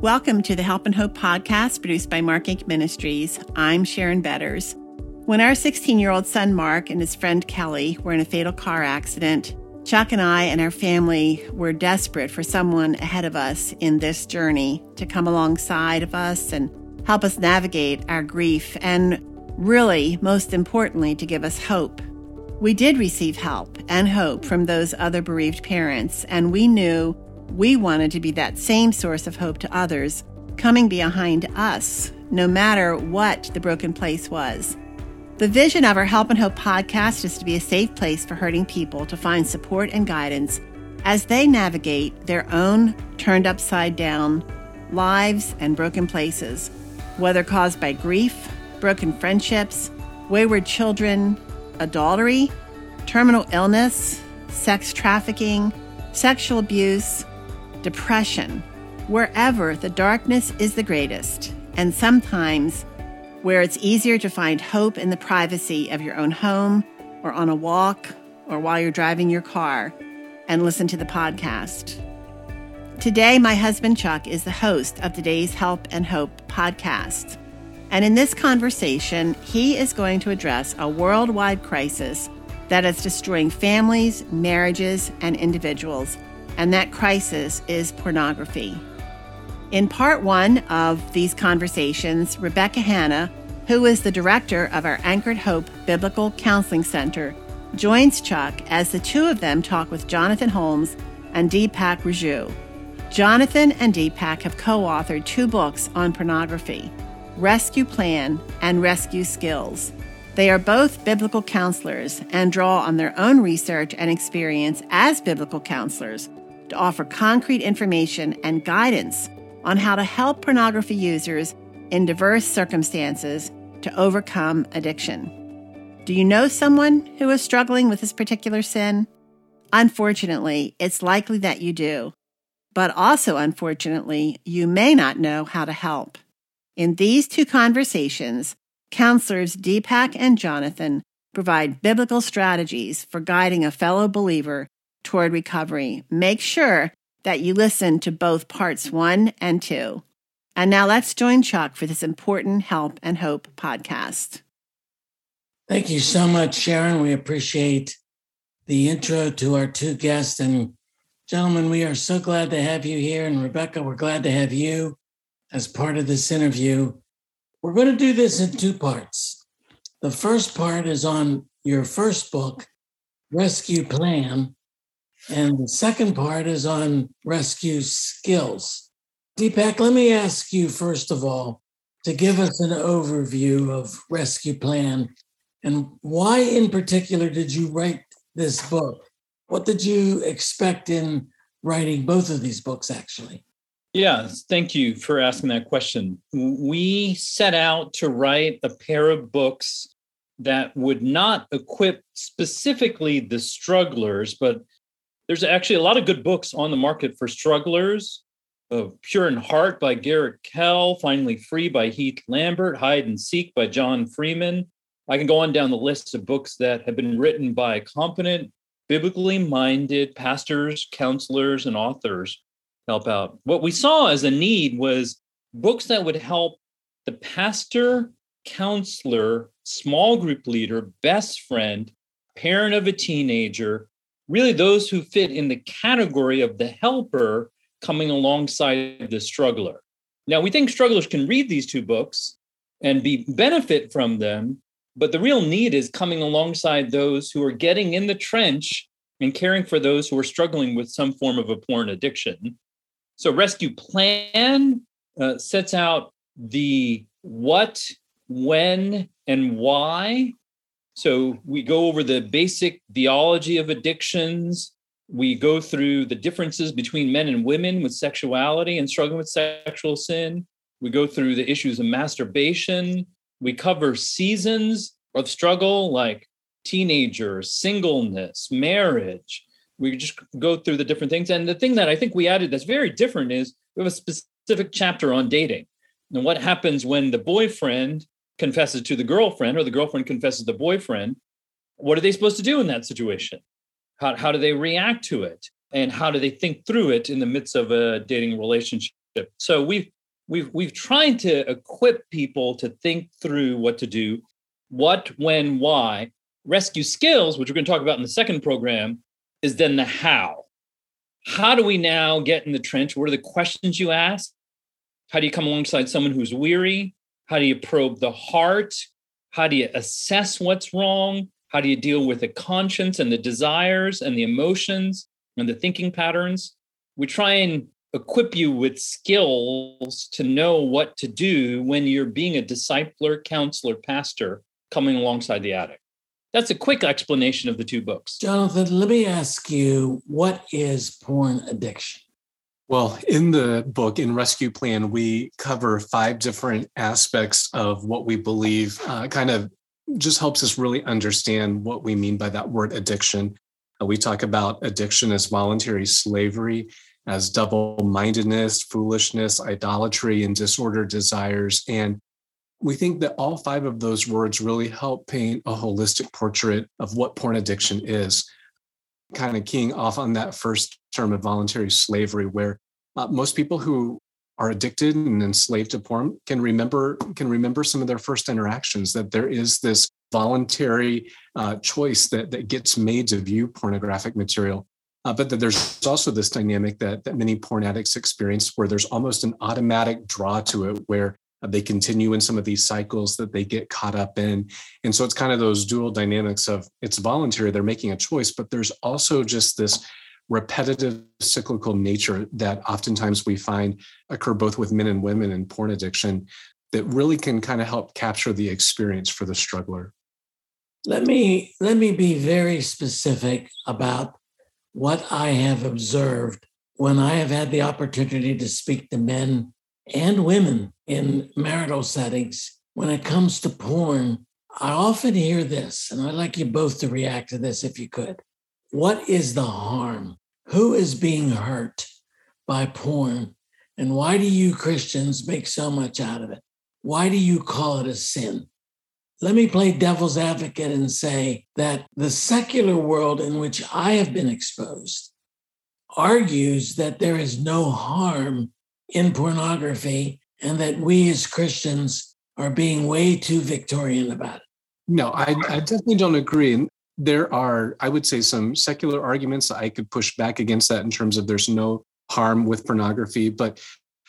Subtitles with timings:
[0.00, 2.68] Welcome to the Help and Hope podcast produced by Mark Inc.
[2.68, 3.40] Ministries.
[3.56, 4.76] I'm Sharon Betters.
[5.26, 8.52] When our 16 year old son Mark and his friend Kelly were in a fatal
[8.52, 13.74] car accident, Chuck and I and our family were desperate for someone ahead of us
[13.80, 16.70] in this journey to come alongside of us and
[17.04, 19.20] help us navigate our grief and
[19.56, 22.00] really, most importantly, to give us hope.
[22.60, 27.16] We did receive help and hope from those other bereaved parents, and we knew
[27.54, 30.24] we wanted to be that same source of hope to others
[30.56, 34.76] coming behind us, no matter what the broken place was.
[35.38, 38.34] The vision of our Help and Hope podcast is to be a safe place for
[38.34, 40.60] hurting people to find support and guidance
[41.04, 44.44] as they navigate their own turned upside down
[44.90, 46.70] lives and broken places,
[47.18, 49.90] whether caused by grief, broken friendships,
[50.28, 51.40] wayward children,
[51.78, 52.50] adultery,
[53.06, 55.72] terminal illness, sex trafficking,
[56.12, 57.24] sexual abuse,
[57.82, 58.62] depression,
[59.06, 62.84] wherever the darkness is the greatest, and sometimes
[63.42, 66.84] where it's easier to find hope in the privacy of your own home
[67.22, 68.08] or on a walk
[68.46, 69.94] or while you're driving your car
[70.48, 72.02] and listen to the podcast.
[73.00, 77.38] Today, my husband Chuck is the host of today's Help and Hope podcast.
[77.90, 82.28] And in this conversation, he is going to address a worldwide crisis
[82.68, 86.18] that is destroying families, marriages, and individuals
[86.58, 88.78] and that crisis is pornography.
[89.70, 93.30] In part one of these conversations, Rebecca Hanna,
[93.66, 97.34] who is the director of our Anchored Hope Biblical Counseling Center,
[97.74, 100.96] joins Chuck as the two of them talk with Jonathan Holmes
[101.32, 102.52] and Deepak Raju.
[103.10, 106.90] Jonathan and Deepak have co authored two books on pornography
[107.36, 109.92] Rescue Plan and Rescue Skills.
[110.34, 115.60] They are both biblical counselors and draw on their own research and experience as biblical
[115.60, 116.28] counselors
[116.70, 119.28] to offer concrete information and guidance
[119.64, 121.54] on how to help pornography users
[121.90, 123.50] in diverse circumstances
[123.82, 126.02] to overcome addiction.
[126.04, 129.06] Do you know someone who is struggling with this particular sin?
[129.72, 132.12] Unfortunately, it's likely that you do.
[132.74, 136.16] But also, unfortunately, you may not know how to help.
[136.76, 138.54] In these two conversations,
[138.90, 141.02] counselors Deepak and Jonathan
[141.34, 144.66] provide biblical strategies for guiding a fellow believer
[145.02, 146.04] toward recovery.
[146.10, 146.92] Make sure
[147.24, 150.02] that you listen to both parts one and two.
[150.56, 154.42] And now let's join Chuck for this important Help and Hope podcast.
[155.68, 157.00] Thank you so much, Sharon.
[157.00, 157.96] We appreciate
[158.66, 160.40] the intro to our two guests.
[160.40, 160.72] And
[161.28, 163.26] gentlemen, we are so glad to have you here.
[163.26, 164.96] And Rebecca, we're glad to have you
[165.52, 166.94] as part of this interview.
[167.62, 169.46] We're going to do this in two parts.
[170.00, 172.66] The first part is on your first book,
[173.30, 174.54] Rescue Plan,
[175.30, 178.90] and the second part is on rescue skills.
[179.38, 181.62] Deepak, let me ask you, first of all,
[182.04, 185.08] to give us an overview of Rescue Plan
[185.62, 188.02] and why, in particular, did you write
[188.34, 189.06] this book?
[189.48, 191.28] What did you expect in
[191.62, 193.44] writing both of these books, actually?
[193.92, 196.20] Yeah, thank you for asking that question.
[196.32, 199.88] We set out to write a pair of books
[200.38, 204.62] that would not equip specifically the strugglers, but
[205.28, 208.24] there's actually a lot of good books on the market for strugglers.
[208.70, 213.54] Uh, Pure in Heart by Garrett Kell, Finally Free by Heath Lambert, Hide and Seek
[213.54, 214.66] by John Freeman.
[215.08, 218.52] I can go on down the list of books that have been written by competent,
[218.88, 222.42] biblically minded pastors, counselors, and authors
[222.86, 223.38] help out.
[223.44, 225.20] What we saw as a need was
[225.54, 226.58] books that would help
[227.06, 228.12] the pastor,
[228.44, 231.90] counselor, small group leader, best friend,
[232.36, 233.88] parent of a teenager
[234.28, 237.50] really those who fit in the category of the helper
[237.80, 239.80] coming alongside the struggler.
[240.26, 242.36] Now, we think strugglers can read these two books
[242.82, 244.62] and be benefit from them,
[244.96, 248.88] but the real need is coming alongside those who are getting in the trench
[249.20, 252.58] and caring for those who are struggling with some form of a porn addiction.
[253.16, 254.82] So, Rescue Plan
[255.18, 257.82] uh, sets out the what,
[258.28, 260.34] when, and why
[260.98, 264.72] so we go over the basic theology of addictions.
[265.06, 269.94] We go through the differences between men and women with sexuality and struggling with sexual
[269.94, 270.44] sin.
[270.80, 273.06] We go through the issues of masturbation.
[273.38, 276.28] We cover seasons of struggle like
[276.64, 279.44] teenager, singleness, marriage.
[279.78, 281.30] We just go through the different things.
[281.30, 283.94] And the thing that I think we added that's very different is we have a
[283.94, 285.68] specific chapter on dating
[286.12, 288.04] and what happens when the boyfriend
[288.38, 291.16] confesses to the girlfriend or the girlfriend confesses the boyfriend,
[291.76, 293.40] what are they supposed to do in that situation?
[293.96, 295.46] How, how do they react to it?
[295.72, 298.94] And how do they think through it in the midst of a dating relationship?
[299.36, 299.90] So we've
[300.28, 304.22] we've we've tried to equip people to think through what to do,
[304.70, 306.12] what, when, why.
[306.44, 309.02] Rescue skills, which we're going to talk about in the second program,
[309.42, 310.44] is then the how.
[311.26, 312.96] How do we now get in the trench?
[312.96, 314.32] What are the questions you ask?
[315.10, 316.94] How do you come alongside someone who's weary?
[317.28, 318.74] How do you probe the heart?
[319.30, 321.28] How do you assess what's wrong?
[321.48, 325.54] How do you deal with the conscience and the desires and the emotions and the
[325.54, 326.56] thinking patterns?
[326.96, 332.38] We try and equip you with skills to know what to do when you're being
[332.38, 335.80] a discipler, counselor, pastor coming alongside the addict.
[336.32, 338.16] That's a quick explanation of the two books.
[338.16, 342.02] Jonathan, let me ask you what is porn addiction?
[342.68, 348.16] Well, in the book, in Rescue Plan, we cover five different aspects of what we
[348.16, 349.50] believe uh, kind of
[349.96, 353.34] just helps us really understand what we mean by that word addiction.
[353.80, 356.68] Uh, we talk about addiction as voluntary slavery,
[357.06, 361.64] as double mindedness, foolishness, idolatry, and disordered desires.
[361.68, 361.98] And
[362.60, 366.94] we think that all five of those words really help paint a holistic portrait of
[366.94, 368.30] what porn addiction is.
[369.14, 372.60] Kind of keying off on that first term of voluntary slavery, where
[372.96, 373.98] uh, most people who
[374.38, 378.92] are addicted and enslaved to porn can remember can remember some of their first interactions.
[378.92, 384.66] That there is this voluntary uh, choice that that gets made to view pornographic material.
[385.04, 388.84] Uh, but that there's also this dynamic that that many porn addicts experience, where there's
[388.86, 393.16] almost an automatic draw to it, where Uh, they continue in some of these cycles
[393.16, 394.48] that they get caught up in.
[394.84, 398.32] And so it's kind of those dual dynamics of it's voluntary, they're making a choice,
[398.32, 399.86] but there's also just this
[400.28, 403.80] repetitive cyclical nature that oftentimes we find
[404.10, 406.26] occur both with men and women in porn addiction
[406.72, 409.94] that really can kind of help capture the experience for the struggler.
[410.86, 414.18] Let me let me be very specific about
[414.72, 419.52] what I have observed when I have had the opportunity to speak to men
[419.92, 424.26] and women in marital settings, when it comes to porn,
[424.58, 427.88] I often hear this, and I'd like you both to react to this if you
[427.88, 428.22] could.
[428.70, 430.16] What is the harm?
[430.46, 431.86] Who is being hurt
[432.46, 433.36] by porn?
[433.76, 436.40] And why do you Christians make so much out of it?
[436.82, 438.48] Why do you call it a sin?
[439.20, 444.14] Let me play devil's advocate and say that the secular world in which I have
[444.14, 445.12] been exposed
[445.96, 448.52] argues that there is no harm
[448.88, 454.42] in pornography and that we as Christians are being way too Victorian about it.
[454.86, 456.54] No, I, I definitely don't agree.
[456.54, 460.84] And there are, I would say, some secular arguments I could push back against that
[460.84, 463.28] in terms of there's no harm with pornography.
[463.28, 463.60] But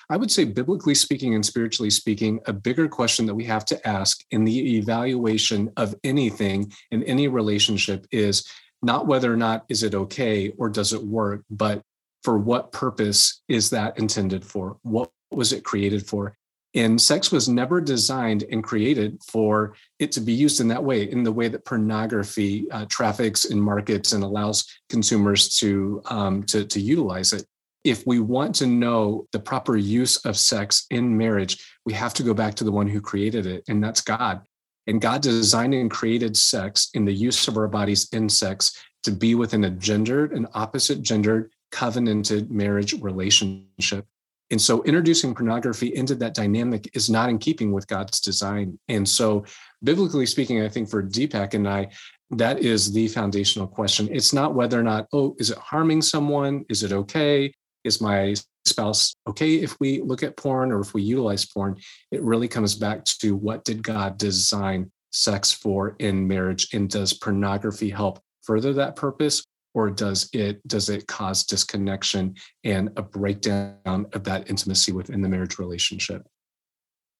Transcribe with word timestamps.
I 0.09 0.17
would 0.17 0.31
say, 0.31 0.45
biblically 0.45 0.95
speaking 0.95 1.35
and 1.35 1.45
spiritually 1.45 1.91
speaking, 1.91 2.39
a 2.47 2.53
bigger 2.53 2.87
question 2.87 3.25
that 3.27 3.35
we 3.35 3.43
have 3.45 3.65
to 3.65 3.87
ask 3.87 4.23
in 4.31 4.43
the 4.43 4.77
evaluation 4.77 5.71
of 5.77 5.93
anything 6.03 6.71
in 6.91 7.03
any 7.03 7.27
relationship 7.27 8.07
is 8.11 8.47
not 8.81 9.05
whether 9.05 9.31
or 9.31 9.37
not 9.37 9.65
is 9.69 9.83
it 9.83 9.93
okay 9.93 10.49
or 10.57 10.69
does 10.69 10.93
it 10.93 11.03
work, 11.03 11.43
but 11.51 11.83
for 12.23 12.37
what 12.37 12.71
purpose 12.71 13.41
is 13.47 13.69
that 13.69 13.99
intended 13.99 14.43
for? 14.43 14.77
What 14.81 15.11
was 15.31 15.53
it 15.53 15.63
created 15.63 16.05
for? 16.05 16.35
And 16.75 17.01
sex 17.01 17.31
was 17.31 17.49
never 17.49 17.81
designed 17.81 18.43
and 18.51 18.63
created 18.63 19.19
for 19.23 19.75
it 19.97 20.11
to 20.11 20.21
be 20.21 20.33
used 20.33 20.61
in 20.61 20.67
that 20.67 20.83
way, 20.83 21.09
in 21.09 21.23
the 21.23 21.31
way 21.31 21.47
that 21.47 21.65
pornography 21.65 22.69
uh, 22.69 22.85
traffics 22.85 23.45
in 23.45 23.59
markets 23.59 24.13
and 24.13 24.23
allows 24.23 24.67
consumers 24.87 25.57
to, 25.57 26.01
um, 26.05 26.43
to, 26.43 26.65
to 26.65 26.79
utilize 26.79 27.33
it. 27.33 27.45
If 27.83 28.05
we 28.05 28.19
want 28.19 28.53
to 28.55 28.67
know 28.67 29.25
the 29.31 29.39
proper 29.39 29.77
use 29.77 30.17
of 30.25 30.37
sex 30.37 30.85
in 30.91 31.17
marriage, 31.17 31.65
we 31.85 31.93
have 31.93 32.13
to 32.15 32.23
go 32.23 32.35
back 32.35 32.53
to 32.55 32.63
the 32.63 32.71
one 32.71 32.87
who 32.87 33.01
created 33.01 33.47
it, 33.47 33.63
and 33.67 33.83
that's 33.83 34.01
God. 34.01 34.41
And 34.85 35.01
God 35.01 35.21
designed 35.21 35.73
and 35.73 35.89
created 35.89 36.35
sex 36.35 36.89
in 36.93 37.05
the 37.05 37.13
use 37.13 37.47
of 37.47 37.57
our 37.57 37.67
bodies 37.67 38.09
in 38.11 38.27
sex 38.27 38.77
to 39.03 39.11
be 39.11 39.33
within 39.33 39.63
a 39.63 39.69
gendered 39.69 40.33
and 40.33 40.47
opposite 40.53 41.01
gendered 41.01 41.51
covenanted 41.71 42.51
marriage 42.51 42.93
relationship. 42.93 44.05
And 44.51 44.61
so 44.61 44.83
introducing 44.83 45.35
pornography 45.35 45.93
into 45.95 46.15
that 46.15 46.33
dynamic 46.33 46.89
is 46.95 47.09
not 47.09 47.29
in 47.29 47.37
keeping 47.37 47.71
with 47.71 47.87
God's 47.87 48.19
design. 48.19 48.79
And 48.87 49.07
so, 49.07 49.45
biblically 49.83 50.25
speaking, 50.25 50.61
I 50.61 50.69
think 50.69 50.89
for 50.89 51.03
Deepak 51.03 51.53
and 51.53 51.67
I, 51.67 51.89
that 52.31 52.59
is 52.59 52.91
the 52.91 53.07
foundational 53.07 53.67
question. 53.67 54.09
It's 54.11 54.33
not 54.33 54.55
whether 54.55 54.79
or 54.79 54.83
not, 54.83 55.07
oh, 55.13 55.35
is 55.39 55.49
it 55.51 55.57
harming 55.57 56.01
someone? 56.01 56.65
Is 56.69 56.83
it 56.83 56.91
okay? 56.91 57.51
Is 57.83 58.01
my 58.01 58.35
spouse 58.65 59.15
okay 59.27 59.55
if 59.55 59.79
we 59.79 60.01
look 60.01 60.21
at 60.21 60.37
porn 60.37 60.71
or 60.71 60.79
if 60.79 60.93
we 60.93 61.01
utilize 61.01 61.45
porn? 61.45 61.77
It 62.11 62.21
really 62.21 62.47
comes 62.47 62.75
back 62.75 63.05
to 63.05 63.35
what 63.35 63.63
did 63.63 63.81
God 63.83 64.17
design 64.17 64.91
sex 65.11 65.51
for 65.51 65.95
in 65.99 66.27
marriage? 66.27 66.67
And 66.73 66.89
does 66.89 67.13
pornography 67.13 67.89
help 67.89 68.19
further 68.43 68.73
that 68.73 68.95
purpose? 68.95 69.43
Or 69.73 69.89
does 69.89 70.29
it 70.33 70.65
does 70.67 70.89
it 70.89 71.07
cause 71.07 71.43
disconnection 71.43 72.35
and 72.63 72.89
a 72.97 73.01
breakdown 73.01 74.05
of 74.13 74.23
that 74.23 74.49
intimacy 74.49 74.91
within 74.91 75.21
the 75.21 75.29
marriage 75.29 75.59
relationship? 75.59 76.25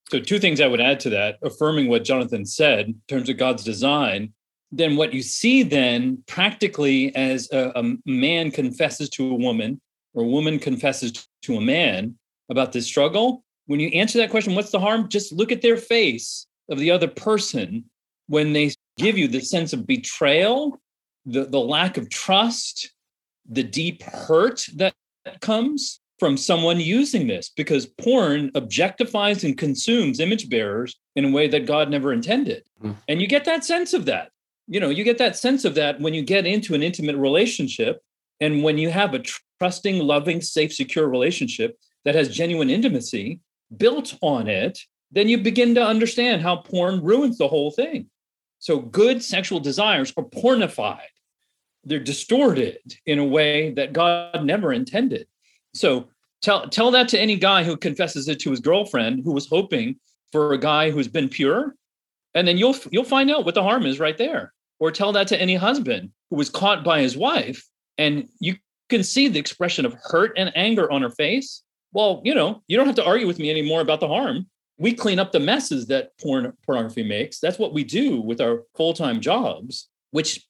So 0.10 0.20
two 0.20 0.40
things 0.40 0.60
i 0.60 0.68
would 0.68 0.82
add 0.82 1.00
to 1.02 1.10
that 1.12 1.38
affirming 1.44 1.88
what 1.88 2.04
jonathan 2.04 2.44
said 2.44 2.88
in 2.88 3.02
terms 3.08 3.30
of 3.30 3.38
god's 3.38 3.64
design 3.64 4.34
then 4.72 4.96
what 4.96 5.14
you 5.14 5.22
see 5.22 5.62
then 5.62 6.24
practically 6.26 7.16
as 7.16 7.48
a, 7.52 7.72
a 7.76 7.96
man 8.08 8.50
confesses 8.50 9.08
to 9.12 9.30
a 9.30 9.36
woman 9.36 9.80
or 10.16 10.24
a 10.24 10.28
woman 10.28 10.58
confesses 10.58 11.28
to 11.44 11.58
a 11.58 11.62
man 11.62 12.18
about 12.50 12.72
this 12.72 12.88
struggle 12.88 13.44
when 13.70 13.80
you 13.80 13.90
answer 13.90 14.18
that 14.18 14.32
question 14.32 14.56
what's 14.56 14.72
the 14.72 14.80
harm? 14.80 15.10
Just 15.10 15.32
look 15.32 15.52
at 15.52 15.62
their 15.62 15.78
face 15.78 16.48
of 16.72 16.80
the 16.80 16.90
other 16.90 17.08
person 17.08 17.86
when 18.26 18.52
they 18.52 18.72
give 18.98 19.16
you 19.16 19.28
the 19.28 19.42
sense 19.42 19.74
of 19.74 19.86
betrayal 19.86 20.82
the, 21.26 21.46
the 21.46 21.60
lack 21.60 21.98
of 21.98 22.10
trust, 22.10 22.92
the 23.50 23.64
deep 23.64 24.04
hurt 24.04 24.66
that 24.76 24.94
comes 25.42 26.00
from 26.20 26.36
someone 26.36 26.80
using 26.80 27.28
this 27.28 27.50
because 27.56 27.86
porn 27.86 28.52
objectifies 28.52 29.44
and 29.44 29.58
consumes 29.58 30.20
image 30.20 30.50
bearers 30.50 30.96
in 31.16 31.26
a 31.26 31.32
way 31.32 31.48
that 31.48 31.66
God 31.66 31.90
never 31.90 32.12
intended. 32.12 32.64
Mm. 32.84 32.96
And 33.08 33.22
you 33.22 33.28
get 33.28 33.46
that 33.46 33.64
sense 33.64 33.94
of 33.94 34.06
that. 34.06 34.32
You 34.68 34.80
know, 34.80 34.90
you 34.90 35.04
get 35.04 35.18
that 35.18 35.38
sense 35.38 35.66
of 35.66 35.76
that 35.76 36.00
when 36.00 36.14
you 36.14 36.22
get 36.22 36.46
into 36.46 36.76
an 36.76 36.84
intimate 36.84 37.16
relationship 37.16 38.02
and 38.40 38.64
when 38.64 38.78
you 38.78 38.90
have 38.90 39.14
a 39.14 39.24
trusting, 39.60 40.00
loving, 40.00 40.42
safe, 40.42 40.74
secure 40.74 41.08
relationship 41.08 41.78
that 42.06 42.16
has 42.16 42.30
genuine 42.30 42.70
intimacy 42.70 43.40
built 43.78 44.16
on 44.22 44.48
it, 44.48 44.80
then 45.12 45.28
you 45.28 45.38
begin 45.38 45.74
to 45.76 45.84
understand 45.84 46.42
how 46.42 46.58
porn 46.58 47.02
ruins 47.04 47.38
the 47.38 47.48
whole 47.48 47.72
thing. 47.72 48.10
So 48.60 48.80
good 48.80 49.24
sexual 49.24 49.60
desires 49.60 50.14
are 50.18 50.24
pornified. 50.24 51.00
They're 51.84 52.00
distorted 52.00 52.80
in 53.06 53.20
a 53.20 53.26
way 53.26 53.72
that 53.72 53.94
God 53.94 54.44
never 54.44 54.74
intended. 54.74 55.28
So 55.74 56.10
Tell 56.42 56.68
tell 56.70 56.92
that 56.92 57.10
to 57.10 57.20
any 57.20 57.36
guy 57.36 57.64
who 57.64 57.76
confesses 57.76 58.28
it 58.28 58.40
to 58.42 58.52
his 58.52 58.60
girlfriend 58.60 59.24
who 59.24 59.34
was 59.34 59.48
hoping 59.48 59.98
for 60.32 60.54
a 60.54 60.58
guy 60.58 60.90
who's 60.90 61.08
been 61.08 61.28
pure, 61.28 61.76
and 62.34 62.48
then 62.48 62.58
you'll 62.58 62.76
you'll 62.92 63.04
find 63.04 63.30
out 63.30 63.46
what 63.46 63.56
the 63.56 63.64
harm 63.64 63.86
is 63.86 64.00
right 64.00 64.18
there. 64.18 64.54
Or 64.80 64.92
tell 64.92 65.12
that 65.12 65.28
to 65.28 65.42
any 65.42 65.56
husband 65.56 66.12
who 66.30 66.38
was 66.38 66.50
caught 66.50 66.86
by 66.86 67.02
his 67.02 67.18
wife, 67.18 67.68
and 67.98 68.30
you 68.40 68.56
can 68.88 69.04
see 69.04 69.28
the 69.28 69.40
expression 69.40 69.86
of 69.86 69.96
hurt 70.04 70.32
and 70.38 70.56
anger 70.56 70.90
on 70.90 71.02
her 71.02 71.10
face. 71.10 71.64
Well, 71.92 72.22
you 72.24 72.34
know, 72.34 72.64
you 72.68 72.78
don't 72.78 72.86
have 72.86 72.96
to 72.96 73.06
argue 73.06 73.28
with 73.28 73.40
me 73.40 73.50
anymore 73.50 73.82
about 73.82 74.00
the 74.00 74.08
harm. 74.08 74.48
We 74.80 74.94
clean 74.94 75.20
up 75.20 75.32
the 75.32 75.40
messes 75.40 75.88
that 75.88 76.18
porn, 76.20 76.54
pornography 76.66 77.04
makes. 77.04 77.40
That's 77.40 77.60
what 77.60 77.74
we 77.74 77.84
do 77.84 78.22
with 78.22 78.42
our 78.42 78.64
full 78.76 78.94
time 78.94 79.20
jobs, 79.20 79.90
which 80.12 80.48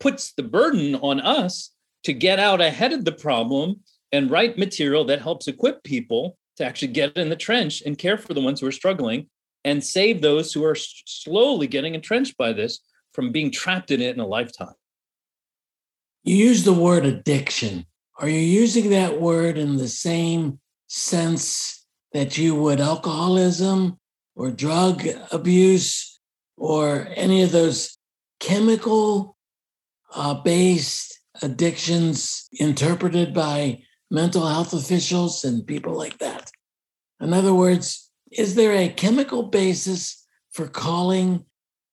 puts 0.00 0.32
the 0.32 0.42
burden 0.42 0.94
on 0.96 1.20
us 1.20 1.70
to 2.04 2.12
get 2.12 2.38
out 2.38 2.60
ahead 2.60 2.92
of 2.92 3.04
the 3.04 3.12
problem 3.12 3.80
and 4.12 4.30
write 4.30 4.58
material 4.58 5.04
that 5.04 5.20
helps 5.20 5.46
equip 5.46 5.84
people 5.84 6.38
to 6.56 6.64
actually 6.64 6.88
get 6.88 7.16
in 7.16 7.28
the 7.28 7.36
trench 7.36 7.82
and 7.84 7.98
care 7.98 8.16
for 8.16 8.32
the 8.32 8.40
ones 8.40 8.60
who 8.60 8.66
are 8.66 8.72
struggling 8.72 9.28
and 9.64 9.84
save 9.84 10.22
those 10.22 10.52
who 10.52 10.64
are 10.64 10.76
slowly 10.76 11.66
getting 11.66 11.94
entrenched 11.94 12.36
by 12.36 12.52
this 12.52 12.80
from 13.12 13.32
being 13.32 13.50
trapped 13.50 13.90
in 13.90 14.00
it 14.00 14.14
in 14.14 14.20
a 14.20 14.26
lifetime. 14.26 14.74
You 16.24 16.36
use 16.36 16.64
the 16.64 16.72
word 16.72 17.04
addiction. 17.04 17.84
Are 18.18 18.28
you 18.28 18.38
using 18.38 18.90
that 18.90 19.20
word 19.20 19.58
in 19.58 19.76
the 19.76 19.88
same 19.88 20.60
sense 20.86 21.75
that 22.16 22.38
you 22.38 22.54
would 22.54 22.80
alcoholism 22.80 23.98
or 24.34 24.50
drug 24.50 25.06
abuse 25.30 26.18
or 26.56 27.08
any 27.14 27.42
of 27.42 27.52
those 27.52 27.98
chemical 28.40 29.36
uh, 30.14 30.34
based 30.34 31.20
addictions 31.42 32.48
interpreted 32.52 33.34
by 33.34 33.82
mental 34.10 34.46
health 34.46 34.72
officials 34.72 35.44
and 35.44 35.66
people 35.66 35.92
like 35.92 36.18
that. 36.18 36.50
In 37.20 37.34
other 37.34 37.52
words, 37.52 38.10
is 38.32 38.54
there 38.54 38.72
a 38.72 38.88
chemical 38.88 39.44
basis 39.44 40.26
for 40.52 40.66
calling 40.66 41.44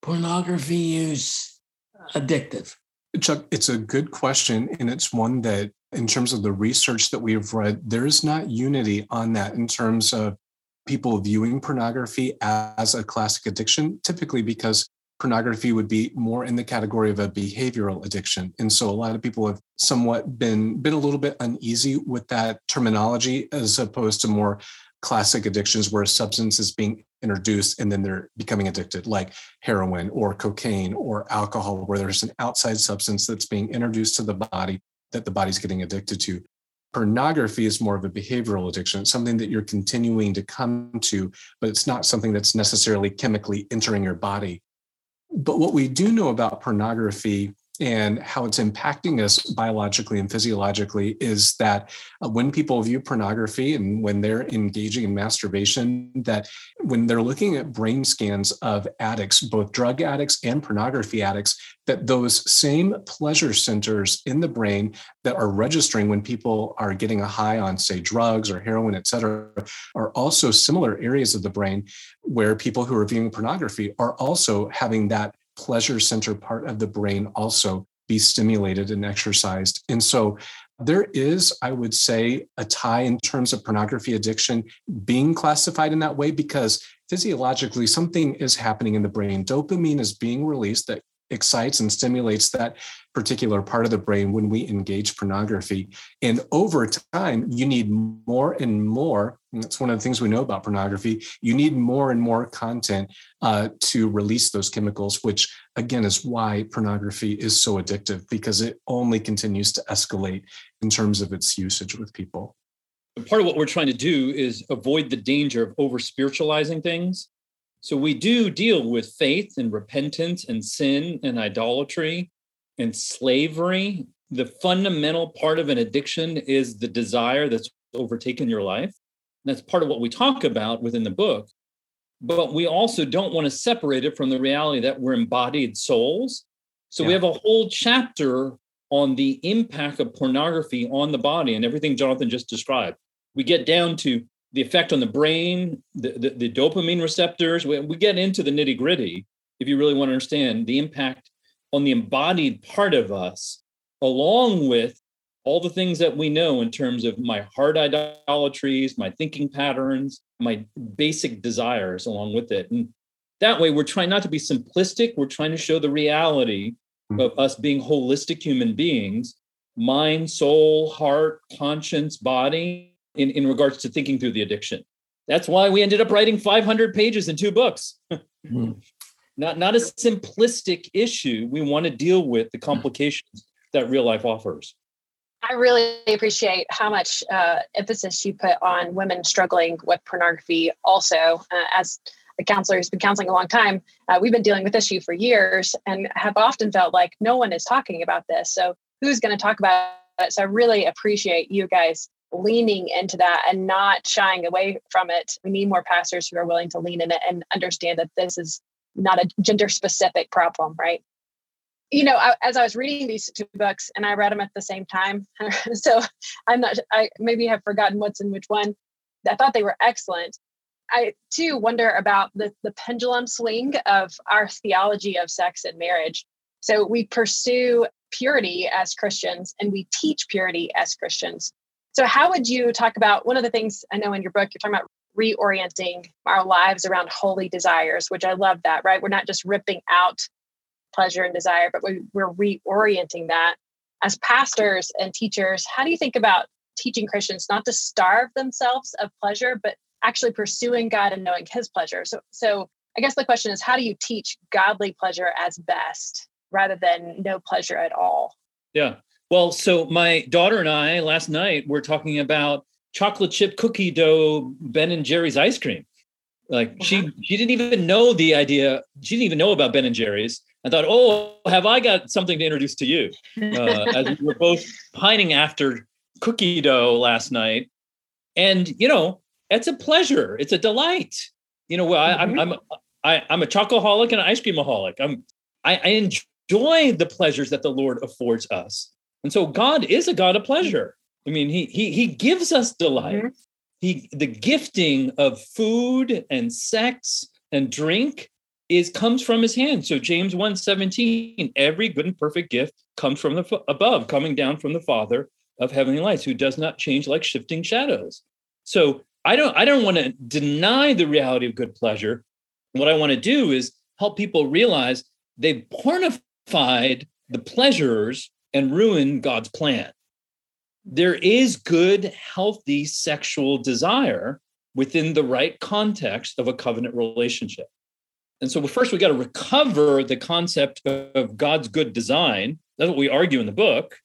pornography 0.01 0.75
use 0.75 1.59
addictive? 2.15 2.75
Chuck, 3.19 3.45
it's 3.51 3.69
a 3.69 3.77
good 3.77 4.11
question. 4.11 4.69
And 4.79 4.89
it's 4.89 5.13
one 5.13 5.41
that, 5.41 5.71
in 5.95 6.07
terms 6.07 6.33
of 6.33 6.43
the 6.43 6.51
research 6.51 7.09
that 7.11 7.19
we've 7.19 7.53
read, 7.53 7.81
there's 7.85 8.23
not 8.23 8.49
unity 8.49 9.05
on 9.09 9.33
that 9.33 9.53
in 9.53 9.67
terms 9.67 10.13
of 10.13 10.37
people 10.85 11.19
viewing 11.19 11.61
pornography 11.61 12.33
as 12.41 12.95
a 12.95 13.03
classic 13.03 13.45
addiction, 13.45 13.99
typically 14.03 14.41
because 14.41 14.89
pornography 15.19 15.71
would 15.71 15.87
be 15.87 16.11
more 16.15 16.45
in 16.45 16.55
the 16.55 16.63
category 16.63 17.09
of 17.09 17.19
a 17.19 17.29
behavioral 17.29 18.05
addiction. 18.05 18.53
And 18.59 18.71
so 18.71 18.89
a 18.89 18.91
lot 18.91 19.15
of 19.15 19.21
people 19.21 19.47
have 19.47 19.61
somewhat 19.77 20.37
been 20.37 20.81
been 20.81 20.93
a 20.93 20.99
little 20.99 21.19
bit 21.19 21.37
uneasy 21.39 21.97
with 21.97 22.27
that 22.27 22.59
terminology 22.67 23.47
as 23.51 23.79
opposed 23.79 24.21
to 24.21 24.27
more 24.27 24.59
classic 25.01 25.45
addictions 25.45 25.91
where 25.91 26.03
a 26.03 26.07
substance 26.07 26.59
is 26.59 26.71
being 26.71 27.03
introduced 27.21 27.79
and 27.79 27.91
then 27.91 28.01
they're 28.01 28.29
becoming 28.37 28.67
addicted 28.67 29.05
like 29.07 29.33
heroin 29.61 30.09
or 30.09 30.33
cocaine 30.33 30.93
or 30.93 31.25
alcohol 31.31 31.77
where 31.85 31.99
there's 31.99 32.23
an 32.23 32.31
outside 32.39 32.77
substance 32.77 33.27
that's 33.27 33.45
being 33.45 33.69
introduced 33.69 34.15
to 34.15 34.23
the 34.23 34.33
body 34.33 34.81
that 35.13 35.25
the 35.25 35.31
body's 35.31 35.59
getting 35.59 35.81
addicted 35.81 36.19
to. 36.21 36.41
Pornography 36.93 37.65
is 37.65 37.81
more 37.81 37.95
of 37.95 38.05
a 38.05 38.09
behavioral 38.09 38.69
addiction 38.69 39.01
it's 39.01 39.11
something 39.11 39.37
that 39.37 39.49
you're 39.49 39.63
continuing 39.63 40.31
to 40.33 40.43
come 40.43 40.91
to 41.01 41.31
but 41.59 41.69
it's 41.69 41.87
not 41.87 42.05
something 42.05 42.31
that's 42.31 42.53
necessarily 42.53 43.09
chemically 43.09 43.65
entering 43.71 44.03
your 44.03 44.13
body. 44.13 44.61
But 45.35 45.57
what 45.57 45.73
we 45.73 45.87
do 45.87 46.11
know 46.11 46.29
about 46.29 46.61
pornography 46.61 47.55
and 47.83 48.23
how 48.23 48.45
it's 48.45 48.59
impacting 48.59 49.21
us 49.21 49.41
biologically 49.41 50.17
and 50.17 50.31
physiologically 50.31 51.17
is 51.19 51.57
that 51.57 51.91
uh, 52.23 52.29
when 52.29 52.49
people 52.49 52.81
view 52.81 53.01
pornography 53.01 53.75
and 53.75 54.01
when 54.01 54.21
they're 54.21 54.47
engaging 54.47 55.03
in 55.03 55.13
masturbation 55.13 56.09
that 56.15 56.47
when 56.79 57.05
they're 57.05 57.21
looking 57.21 57.57
at 57.57 57.73
brain 57.73 58.05
scans 58.05 58.53
of 58.61 58.87
addicts 59.01 59.41
both 59.41 59.73
drug 59.73 60.01
addicts 60.01 60.39
and 60.45 60.63
pornography 60.63 61.21
addicts 61.21 61.59
that 61.85 62.07
those 62.07 62.49
same 62.49 62.95
pleasure 63.05 63.53
centers 63.53 64.21
in 64.25 64.39
the 64.39 64.47
brain 64.47 64.95
that 65.25 65.35
are 65.35 65.49
registering 65.49 66.07
when 66.07 66.21
people 66.21 66.75
are 66.77 66.93
getting 66.93 67.19
a 67.19 67.27
high 67.27 67.59
on 67.59 67.77
say 67.77 67.99
drugs 67.99 68.49
or 68.49 68.61
heroin 68.61 68.95
et 68.95 69.05
cetera 69.05 69.49
are 69.93 70.09
also 70.11 70.51
similar 70.51 70.97
areas 70.99 71.35
of 71.35 71.43
the 71.43 71.49
brain 71.49 71.85
where 72.21 72.55
people 72.55 72.85
who 72.85 72.95
are 72.95 73.05
viewing 73.05 73.29
pornography 73.29 73.93
are 73.99 74.13
also 74.13 74.69
having 74.69 75.09
that 75.09 75.35
pleasure 75.55 75.99
center 75.99 76.35
part 76.35 76.67
of 76.67 76.79
the 76.79 76.87
brain 76.87 77.27
also 77.35 77.87
be 78.07 78.19
stimulated 78.19 78.91
and 78.91 79.05
exercised. 79.05 79.83
And 79.89 80.03
so 80.03 80.37
there 80.79 81.07
is, 81.13 81.57
I 81.61 81.71
would 81.71 81.93
say, 81.93 82.47
a 82.57 82.65
tie 82.65 83.01
in 83.01 83.17
terms 83.19 83.53
of 83.53 83.63
pornography 83.63 84.13
addiction 84.13 84.63
being 85.05 85.33
classified 85.33 85.93
in 85.93 85.99
that 85.99 86.17
way 86.17 86.31
because 86.31 86.83
physiologically 87.09 87.87
something 87.87 88.35
is 88.35 88.55
happening 88.55 88.95
in 88.95 89.03
the 89.03 89.09
brain. 89.09 89.45
Dopamine 89.45 89.99
is 89.99 90.13
being 90.13 90.45
released 90.45 90.87
that 90.87 91.01
excites 91.29 91.79
and 91.79 91.91
stimulates 91.91 92.49
that 92.51 92.77
particular 93.13 93.61
part 93.61 93.85
of 93.85 93.91
the 93.91 93.97
brain 93.97 94.31
when 94.31 94.49
we 94.49 94.67
engage 94.67 95.15
pornography. 95.15 95.89
And 96.21 96.41
over 96.51 96.87
time, 96.87 97.47
you 97.49 97.65
need 97.65 97.89
more 97.89 98.53
and 98.53 98.85
more. 98.85 99.39
And 99.51 99.63
that's 99.63 99.79
one 99.79 99.89
of 99.89 99.97
the 99.97 100.03
things 100.03 100.19
we 100.19 100.29
know 100.29 100.41
about 100.41 100.63
pornography. 100.63 101.23
You 101.41 101.53
need 101.53 101.75
more 101.75 102.11
and 102.11 102.19
more 102.19 102.47
content 102.47 103.11
uh, 103.41 103.69
to 103.81 104.09
release 104.09 104.51
those 104.51 104.69
chemicals, 104.69 105.19
which 105.23 105.53
again 105.75 106.05
is 106.05 106.25
why 106.25 106.65
pornography 106.71 107.33
is 107.33 107.61
so 107.61 107.75
addictive 107.75 108.27
because 108.29 108.61
it 108.61 108.79
only 108.87 109.19
continues 109.19 109.71
to 109.73 109.83
escalate 109.89 110.43
in 110.81 110.89
terms 110.89 111.21
of 111.21 111.33
its 111.33 111.57
usage 111.57 111.97
with 111.97 112.13
people. 112.13 112.55
Part 113.27 113.41
of 113.41 113.45
what 113.45 113.57
we're 113.57 113.67
trying 113.67 113.87
to 113.87 113.93
do 113.93 114.31
is 114.31 114.65
avoid 114.71 115.11
the 115.11 115.17
danger 115.17 115.63
of 115.63 115.75
over 115.77 115.99
spiritualizing 115.99 116.81
things 116.81 117.29
so 117.83 117.97
we 117.97 118.13
do 118.13 118.49
deal 118.49 118.89
with 118.89 119.13
faith 119.19 119.55
and 119.57 119.69
repentance 119.69 120.45
and 120.45 120.63
sin 120.63 121.19
and 121.21 121.37
idolatry 121.37 122.31
and 122.77 122.95
slavery. 122.95 124.07
The 124.31 124.45
fundamental 124.61 125.29
part 125.29 125.59
of 125.59 125.69
an 125.69 125.77
addiction 125.77 126.37
is 126.37 126.77
the 126.77 126.87
desire 126.87 127.49
that's 127.49 127.69
overtaken 127.93 128.49
your 128.49 128.63
life. 128.63 128.93
That's 129.45 129.61
part 129.61 129.83
of 129.83 129.89
what 129.89 129.99
we 129.99 130.09
talk 130.09 130.43
about 130.43 130.81
within 130.81 131.03
the 131.03 131.11
book. 131.11 131.47
But 132.21 132.53
we 132.53 132.65
also 132.65 133.05
don't 133.05 133.33
want 133.33 133.45
to 133.45 133.51
separate 133.51 134.05
it 134.05 134.15
from 134.15 134.29
the 134.29 134.39
reality 134.39 134.79
that 134.81 134.99
we're 134.99 135.13
embodied 135.13 135.77
souls. 135.77 136.45
So 136.89 137.03
yeah. 137.03 137.07
we 137.07 137.13
have 137.13 137.23
a 137.23 137.33
whole 137.33 137.69
chapter 137.69 138.53
on 138.89 139.15
the 139.15 139.39
impact 139.43 139.99
of 139.99 140.13
pornography 140.13 140.87
on 140.89 141.11
the 141.11 141.17
body 141.17 141.55
and 141.55 141.65
everything 141.65 141.97
Jonathan 141.97 142.29
just 142.29 142.49
described. 142.49 142.95
We 143.35 143.43
get 143.43 143.65
down 143.65 143.97
to 143.97 144.23
the 144.53 144.61
effect 144.61 144.93
on 144.93 144.99
the 144.99 145.07
brain, 145.07 145.83
the, 145.95 146.11
the, 146.11 146.29
the 146.29 146.51
dopamine 146.51 147.01
receptors. 147.01 147.65
We, 147.65 147.79
we 147.79 147.97
get 147.97 148.17
into 148.17 148.43
the 148.43 148.51
nitty 148.51 148.77
gritty 148.77 149.25
if 149.59 149.67
you 149.67 149.77
really 149.77 149.95
want 149.95 150.09
to 150.09 150.13
understand 150.13 150.67
the 150.67 150.77
impact 150.77 151.29
on 151.73 151.83
the 151.83 151.91
embodied 151.91 152.61
part 152.61 152.93
of 152.93 153.11
us, 153.11 153.61
along 154.01 154.69
with 154.69 154.99
all 155.43 155.59
the 155.59 155.69
things 155.69 155.99
that 155.99 156.15
we 156.15 156.29
know 156.29 156.61
in 156.61 156.71
terms 156.71 157.03
of 157.03 157.17
my 157.17 157.45
heart 157.53 157.75
idolatries, 157.77 158.97
my 158.97 159.09
thinking 159.09 159.49
patterns, 159.49 160.21
my 160.39 160.63
basic 160.95 161.41
desires 161.41 162.05
along 162.05 162.33
with 162.33 162.51
it. 162.51 162.71
And 162.71 162.93
that 163.41 163.59
way, 163.59 163.71
we're 163.71 163.83
trying 163.83 164.09
not 164.09 164.21
to 164.23 164.29
be 164.29 164.39
simplistic. 164.39 165.13
We're 165.17 165.25
trying 165.25 165.51
to 165.51 165.57
show 165.57 165.79
the 165.79 165.89
reality 165.89 166.75
mm-hmm. 167.11 167.19
of 167.19 167.37
us 167.37 167.55
being 167.55 167.81
holistic 167.81 168.41
human 168.41 168.73
beings 168.75 169.35
mind, 169.75 170.29
soul, 170.29 170.91
heart, 170.91 171.41
conscience, 171.57 172.15
body, 172.17 172.93
in, 173.15 173.31
in 173.31 173.47
regards 173.47 173.77
to 173.77 173.89
thinking 173.89 174.19
through 174.19 174.31
the 174.31 174.43
addiction. 174.43 174.83
That's 175.27 175.47
why 175.47 175.69
we 175.69 175.81
ended 175.81 176.01
up 176.01 176.11
writing 176.11 176.37
500 176.37 176.93
pages 176.93 177.29
in 177.29 177.35
two 177.35 177.51
books. 177.51 177.99
Not, 179.35 179.57
not 179.57 179.75
a 179.75 179.79
simplistic 179.79 180.89
issue. 180.93 181.47
We 181.49 181.61
want 181.61 181.85
to 181.85 181.89
deal 181.89 182.27
with 182.27 182.51
the 182.51 182.59
complications 182.59 183.45
that 183.73 183.89
real 183.89 184.03
life 184.03 184.25
offers. 184.25 184.75
I 185.49 185.53
really 185.53 185.97
appreciate 186.07 186.67
how 186.69 186.89
much 186.89 187.23
uh, 187.29 187.59
emphasis 187.75 188.23
you 188.23 188.33
put 188.33 188.55
on 188.61 188.93
women 188.93 189.23
struggling 189.23 189.77
with 189.83 189.99
pornography. 190.05 190.71
Also, 190.85 191.41
uh, 191.51 191.63
as 191.75 191.99
a 192.39 192.43
counselor 192.43 192.77
who's 192.77 192.89
been 192.89 192.99
counseling 192.99 193.29
a 193.29 193.33
long 193.33 193.47
time, 193.47 193.81
uh, 194.07 194.19
we've 194.21 194.31
been 194.31 194.41
dealing 194.41 194.63
with 194.63 194.71
this 194.71 194.85
issue 194.85 195.01
for 195.01 195.13
years 195.13 195.75
and 195.85 196.07
have 196.15 196.37
often 196.37 196.71
felt 196.71 196.93
like 196.93 197.13
no 197.19 197.35
one 197.35 197.51
is 197.51 197.65
talking 197.65 198.03
about 198.03 198.23
this. 198.29 198.53
So, 198.53 198.75
who's 199.01 199.19
going 199.19 199.37
to 199.37 199.41
talk 199.41 199.59
about 199.59 199.91
it? 200.21 200.31
So, 200.31 200.43
I 200.43 200.45
really 200.45 200.85
appreciate 200.85 201.51
you 201.51 201.67
guys 201.67 202.07
leaning 202.31 202.87
into 202.87 203.17
that 203.17 203.43
and 203.49 203.67
not 203.67 204.07
shying 204.07 204.45
away 204.45 204.79
from 204.89 205.09
it. 205.09 205.37
We 205.43 205.51
need 205.51 205.67
more 205.67 205.83
pastors 205.83 206.27
who 206.27 206.37
are 206.37 206.45
willing 206.45 206.69
to 206.69 206.79
lean 206.79 207.01
in 207.01 207.11
it 207.11 207.19
and 207.27 207.43
understand 207.53 207.99
that 207.99 208.09
this 208.15 208.37
is 208.37 208.61
not 208.95 209.23
a 209.23 209.29
gender 209.41 209.69
specific 209.69 210.31
problem, 210.31 210.75
right? 210.77 211.03
You 211.91 212.03
know, 212.05 212.15
I, 212.15 212.35
as 212.41 212.57
I 212.57 212.63
was 212.63 212.75
reading 212.75 213.07
these 213.07 213.29
two 213.35 213.45
books 213.53 213.91
and 213.95 214.05
I 214.05 214.13
read 214.15 214.31
them 214.31 214.41
at 214.41 214.51
the 214.55 214.61
same 214.61 214.85
time, 214.85 215.27
so 215.73 216.01
I'm 216.47 216.61
not, 216.61 216.77
I 216.91 217.09
maybe 217.19 217.47
have 217.47 217.63
forgotten 217.63 217.99
what's 217.99 218.21
in 218.21 218.31
which 218.31 218.45
one. 218.47 218.75
I 219.29 219.35
thought 219.35 219.53
they 219.53 219.63
were 219.63 219.77
excellent. 219.81 220.37
I 220.91 221.13
too 221.31 221.57
wonder 221.57 221.89
about 221.91 222.31
the, 222.35 222.53
the 222.63 222.71
pendulum 222.73 223.27
swing 223.27 223.75
of 223.85 224.11
our 224.31 224.47
theology 224.47 225.17
of 225.19 225.31
sex 225.31 225.65
and 225.65 225.77
marriage. 225.79 226.25
So 226.61 226.85
we 226.85 227.07
pursue 227.07 227.87
purity 228.11 228.67
as 228.67 228.93
Christians 228.93 229.55
and 229.59 229.71
we 229.71 229.87
teach 229.93 230.27
purity 230.29 230.69
as 230.75 230.95
Christians 230.95 231.53
So, 231.93 232.05
how 232.05 232.29
would 232.29 232.47
you 232.47 232.71
talk 232.71 232.97
about 232.97 233.25
one 233.25 233.37
of 233.37 233.43
the 233.43 233.49
things 233.49 233.85
I 233.91 233.97
know 233.97 234.13
in 234.13 234.21
your 234.23 234.31
book, 234.31 234.49
you're 234.53 234.59
talking 234.59 234.75
about 234.75 234.89
reorienting 235.19 236.09
our 236.25 236.45
lives 236.45 236.85
around 236.85 237.09
holy 237.09 237.49
desires, 237.49 238.07
which 238.09 238.25
I 238.25 238.33
love 238.33 238.59
that, 238.63 238.83
right? 238.83 239.01
We're 239.01 239.09
not 239.09 239.27
just 239.27 239.45
ripping 239.45 239.81
out 239.89 240.27
pleasure 240.93 241.23
and 241.23 241.33
desire, 241.33 241.69
but 241.71 241.83
we, 241.83 242.01
we're 242.13 242.33
reorienting 242.33 243.27
that. 243.27 243.55
As 244.01 244.17
pastors 244.17 244.91
and 244.99 245.13
teachers, 245.13 245.65
how 245.67 245.83
do 245.83 245.91
you 245.91 245.97
think 245.97 246.15
about 246.15 246.47
teaching 246.77 247.07
Christians 247.07 247.47
not 247.49 247.65
to 247.65 247.73
starve 247.73 248.29
themselves 248.35 248.93
of 248.99 249.09
pleasure, 249.21 249.59
but 249.61 249.75
actually 250.03 250.31
pursuing 250.31 250.89
God 250.89 251.13
and 251.13 251.23
knowing 251.23 251.47
His 251.49 251.69
pleasure? 251.69 252.03
So, 252.05 252.19
so 252.31 252.69
I 252.97 253.01
guess 253.01 253.15
the 253.15 253.25
question 253.25 253.51
is, 253.51 253.61
how 253.61 253.77
do 253.77 253.83
you 253.83 253.95
teach 253.99 254.37
godly 254.51 254.95
pleasure 254.99 255.29
as 255.39 255.57
best 255.57 256.27
rather 256.51 256.77
than 256.79 257.21
no 257.23 257.39
pleasure 257.39 257.77
at 257.77 257.93
all? 257.93 258.35
Yeah. 258.73 258.95
Well, 259.31 259.51
so 259.51 259.85
my 259.85 260.25
daughter 260.29 260.59
and 260.59 260.69
I 260.69 260.99
last 260.99 261.29
night 261.29 261.67
were 261.67 261.81
talking 261.81 262.19
about 262.19 262.65
chocolate 262.93 263.31
chip 263.31 263.57
cookie 263.57 263.91
dough 263.91 264.53
Ben 264.61 264.91
and 264.91 265.03
Jerry's 265.03 265.37
ice 265.37 265.57
cream. 265.57 265.85
Like 266.49 266.75
she 266.81 267.09
she 267.21 267.37
didn't 267.37 267.51
even 267.51 267.87
know 267.87 268.13
the 268.13 268.35
idea. 268.35 268.83
She 269.01 269.15
didn't 269.15 269.25
even 269.25 269.37
know 269.37 269.51
about 269.51 269.73
Ben 269.73 269.85
and 269.85 269.95
Jerry's. 269.95 270.41
I 270.65 270.69
thought, 270.69 270.85
oh, 270.87 271.35
have 271.47 271.65
I 271.65 271.79
got 271.79 272.09
something 272.09 272.39
to 272.39 272.45
introduce 272.45 272.75
to 272.75 272.85
you? 272.85 273.11
Uh, 273.41 273.85
as 273.95 274.17
we 274.17 274.25
were 274.25 274.35
both 274.35 274.63
pining 274.93 275.33
after 275.33 275.87
cookie 276.21 276.61
dough 276.61 276.97
last 276.97 277.31
night, 277.31 277.69
and 278.35 278.69
you 278.79 278.87
know, 278.87 279.21
it's 279.49 279.67
a 279.67 279.73
pleasure. 279.73 280.37
It's 280.39 280.53
a 280.53 280.57
delight. 280.57 281.15
You 281.67 281.77
know, 281.77 281.93
I, 281.93 282.13
mm-hmm. 282.13 282.39
I'm 282.39 282.51
I'm 282.51 282.59
I, 283.03 283.23
I'm 283.29 283.43
a 283.43 283.47
chocoholic 283.47 284.11
and 284.11 284.21
an 284.21 284.27
ice 284.27 284.39
creamaholic. 284.39 284.93
I'm 284.99 285.23
I, 285.63 285.77
I 285.83 285.87
enjoy 285.89 286.93
the 286.93 287.07
pleasures 287.09 287.49
that 287.49 287.63
the 287.63 287.71
Lord 287.71 287.99
affords 288.03 288.47
us, 288.51 288.91
and 289.23 289.33
so 289.33 289.47
God 289.47 289.85
is 289.85 290.07
a 290.07 290.13
God 290.13 290.35
of 290.35 290.43
pleasure. 290.43 290.95
I 291.27 291.31
mean, 291.31 291.49
he 291.49 291.65
he 291.65 291.91
he 291.91 292.07
gives 292.07 292.51
us 292.51 292.73
delight. 292.73 293.15
Mm-hmm. 293.15 293.27
He 293.79 294.09
the 294.11 294.27
gifting 294.27 295.11
of 295.17 295.41
food 295.41 296.25
and 296.29 296.51
sex 296.51 297.27
and 297.51 297.71
drink 297.71 298.29
is 298.69 298.89
comes 298.89 299.21
from 299.21 299.41
his 299.41 299.55
hand. 299.55 299.85
So 299.85 299.99
James 299.99 300.33
1:17, 300.33 301.53
every 301.55 301.89
good 301.89 302.05
and 302.05 302.17
perfect 302.17 302.49
gift 302.49 302.73
comes 302.97 303.19
from 303.19 303.35
the 303.35 303.63
above, 303.67 304.07
coming 304.07 304.35
down 304.35 304.57
from 304.57 304.73
the 304.73 304.81
Father 304.81 305.29
of 305.59 305.71
heavenly 305.71 306.01
lights, 306.01 306.23
who 306.23 306.33
does 306.33 306.57
not 306.57 306.77
change 306.77 307.07
like 307.07 307.23
shifting 307.23 307.63
shadows. 307.63 308.23
So 308.63 309.01
I 309.25 309.35
don't 309.35 309.55
I 309.55 309.65
don't 309.65 309.83
want 309.83 309.97
to 309.97 310.11
deny 310.11 310.93
the 310.93 311.07
reality 311.07 311.45
of 311.45 311.55
good 311.55 311.75
pleasure. 311.75 312.23
What 312.73 312.87
I 312.87 312.97
want 312.97 313.11
to 313.11 313.19
do 313.19 313.51
is 313.51 313.73
help 313.97 314.17
people 314.17 314.47
realize 314.47 315.03
they've 315.37 315.65
pornified 315.71 317.07
the 317.29 317.39
pleasures 317.39 318.31
and 318.53 318.75
ruined 318.75 319.23
God's 319.23 319.49
plan 319.49 319.91
there 320.85 321.15
is 321.15 321.55
good, 321.57 322.05
healthy 322.05 322.85
sexual 322.85 323.57
desire 323.57 324.39
within 324.75 325.13
the 325.13 325.23
right 325.23 325.59
context 325.59 326.39
of 326.39 326.47
a 326.47 326.53
covenant 326.53 326.95
relationship. 326.95 327.67
And 328.41 328.51
so, 328.51 328.65
first, 328.67 328.91
we 328.91 328.97
got 328.97 329.09
to 329.09 329.13
recover 329.13 330.03
the 330.03 330.17
concept 330.17 330.81
of 330.85 331.37
God's 331.37 331.67
good 331.67 331.93
design. 331.93 332.59
That's 332.77 332.89
what 332.89 332.97
we 332.97 333.09
argue 333.09 333.39
in 333.39 333.45
the 333.45 333.51
book. 333.51 333.95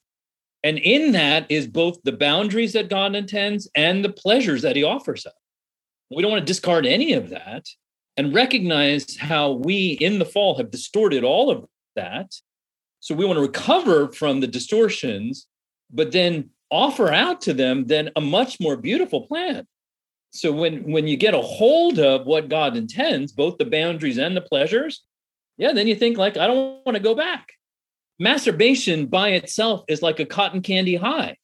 And 0.62 0.78
in 0.78 1.12
that 1.12 1.50
is 1.50 1.66
both 1.66 1.98
the 2.02 2.12
boundaries 2.12 2.72
that 2.72 2.90
God 2.90 3.14
intends 3.14 3.68
and 3.74 4.04
the 4.04 4.12
pleasures 4.12 4.62
that 4.62 4.76
he 4.76 4.84
offers 4.84 5.26
us. 5.26 5.32
We 6.10 6.22
don't 6.22 6.30
want 6.30 6.42
to 6.42 6.52
discard 6.52 6.86
any 6.86 7.12
of 7.12 7.30
that 7.30 7.66
and 8.16 8.34
recognize 8.34 9.16
how 9.16 9.52
we 9.52 9.92
in 10.00 10.18
the 10.18 10.24
fall 10.24 10.56
have 10.56 10.70
distorted 10.70 11.22
all 11.22 11.50
of 11.50 11.64
that. 11.94 12.34
So 13.00 13.14
we 13.14 13.24
want 13.24 13.36
to 13.36 13.42
recover 13.42 14.10
from 14.12 14.40
the 14.40 14.46
distortions, 14.46 15.46
but 15.90 16.10
then 16.12 16.50
offer 16.70 17.10
out 17.12 17.40
to 17.42 17.54
them 17.54 17.86
then 17.86 18.10
a 18.16 18.20
much 18.20 18.60
more 18.60 18.76
beautiful 18.76 19.22
plan. 19.26 19.66
So 20.30 20.52
when 20.52 20.90
when 20.90 21.06
you 21.06 21.16
get 21.16 21.34
a 21.34 21.40
hold 21.40 21.98
of 21.98 22.26
what 22.26 22.48
god 22.48 22.76
intends 22.76 23.32
both 23.32 23.58
the 23.58 23.64
boundaries 23.64 24.18
and 24.18 24.36
the 24.36 24.42
pleasures 24.42 25.02
yeah 25.56 25.72
then 25.72 25.86
you 25.86 25.94
think 25.94 26.18
like 26.18 26.36
i 26.36 26.46
don't 26.46 26.84
want 26.84 26.96
to 26.96 27.02
go 27.02 27.14
back. 27.14 27.52
Masturbation 28.18 29.06
by 29.06 29.30
itself 29.30 29.84
is 29.88 30.02
like 30.02 30.18
a 30.20 30.26
cotton 30.26 30.60
candy 30.60 30.96
high. 30.96 31.36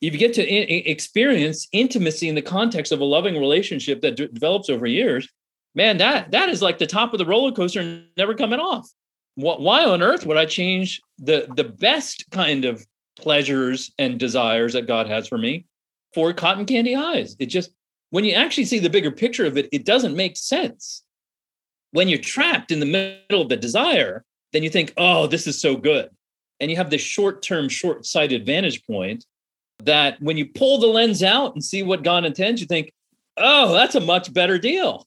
If 0.00 0.12
you 0.12 0.18
get 0.18 0.34
to 0.34 0.42
I- 0.42 0.82
experience 0.90 1.68
intimacy 1.72 2.28
in 2.28 2.34
the 2.34 2.42
context 2.42 2.92
of 2.92 3.00
a 3.00 3.04
loving 3.04 3.34
relationship 3.38 4.00
that 4.02 4.16
d- 4.16 4.28
develops 4.32 4.68
over 4.68 4.86
years 4.86 5.28
man 5.74 5.98
that 5.98 6.30
that 6.32 6.48
is 6.48 6.60
like 6.60 6.78
the 6.78 6.86
top 6.86 7.12
of 7.12 7.18
the 7.18 7.26
roller 7.26 7.52
coaster 7.52 8.02
never 8.16 8.34
coming 8.34 8.60
off. 8.60 8.88
What, 9.36 9.60
why 9.60 9.84
on 9.84 10.02
earth 10.02 10.26
would 10.26 10.36
i 10.36 10.44
change 10.44 11.00
the 11.18 11.48
the 11.56 11.64
best 11.64 12.24
kind 12.30 12.64
of 12.64 12.84
pleasures 13.18 13.92
and 13.98 14.18
desires 14.18 14.72
that 14.72 14.86
God 14.86 15.08
has 15.08 15.28
for 15.28 15.38
me 15.38 15.66
for 16.14 16.32
cotton 16.32 16.64
candy 16.64 16.96
eyes. 16.96 17.36
It 17.38 17.46
just, 17.46 17.70
when 18.10 18.24
you 18.24 18.32
actually 18.32 18.64
see 18.64 18.78
the 18.78 18.90
bigger 18.90 19.10
picture 19.10 19.46
of 19.46 19.58
it, 19.58 19.68
it 19.72 19.84
doesn't 19.84 20.16
make 20.16 20.36
sense. 20.36 21.04
When 21.92 22.08
you're 22.08 22.18
trapped 22.18 22.70
in 22.70 22.80
the 22.80 22.86
middle 22.86 23.42
of 23.42 23.48
the 23.48 23.56
desire, 23.56 24.24
then 24.52 24.62
you 24.62 24.70
think, 24.70 24.94
oh, 24.96 25.26
this 25.26 25.46
is 25.46 25.60
so 25.60 25.76
good. 25.76 26.08
And 26.60 26.70
you 26.70 26.76
have 26.76 26.90
this 26.90 27.02
short 27.02 27.42
term, 27.42 27.68
short 27.68 28.06
sighted 28.06 28.46
vantage 28.46 28.84
point 28.86 29.24
that 29.84 30.20
when 30.20 30.36
you 30.36 30.46
pull 30.46 30.78
the 30.78 30.86
lens 30.86 31.22
out 31.22 31.54
and 31.54 31.64
see 31.64 31.82
what 31.82 32.02
God 32.02 32.24
intends, 32.24 32.60
you 32.60 32.66
think, 32.66 32.92
oh, 33.36 33.72
that's 33.72 33.94
a 33.94 34.00
much 34.00 34.32
better 34.32 34.58
deal. 34.58 35.06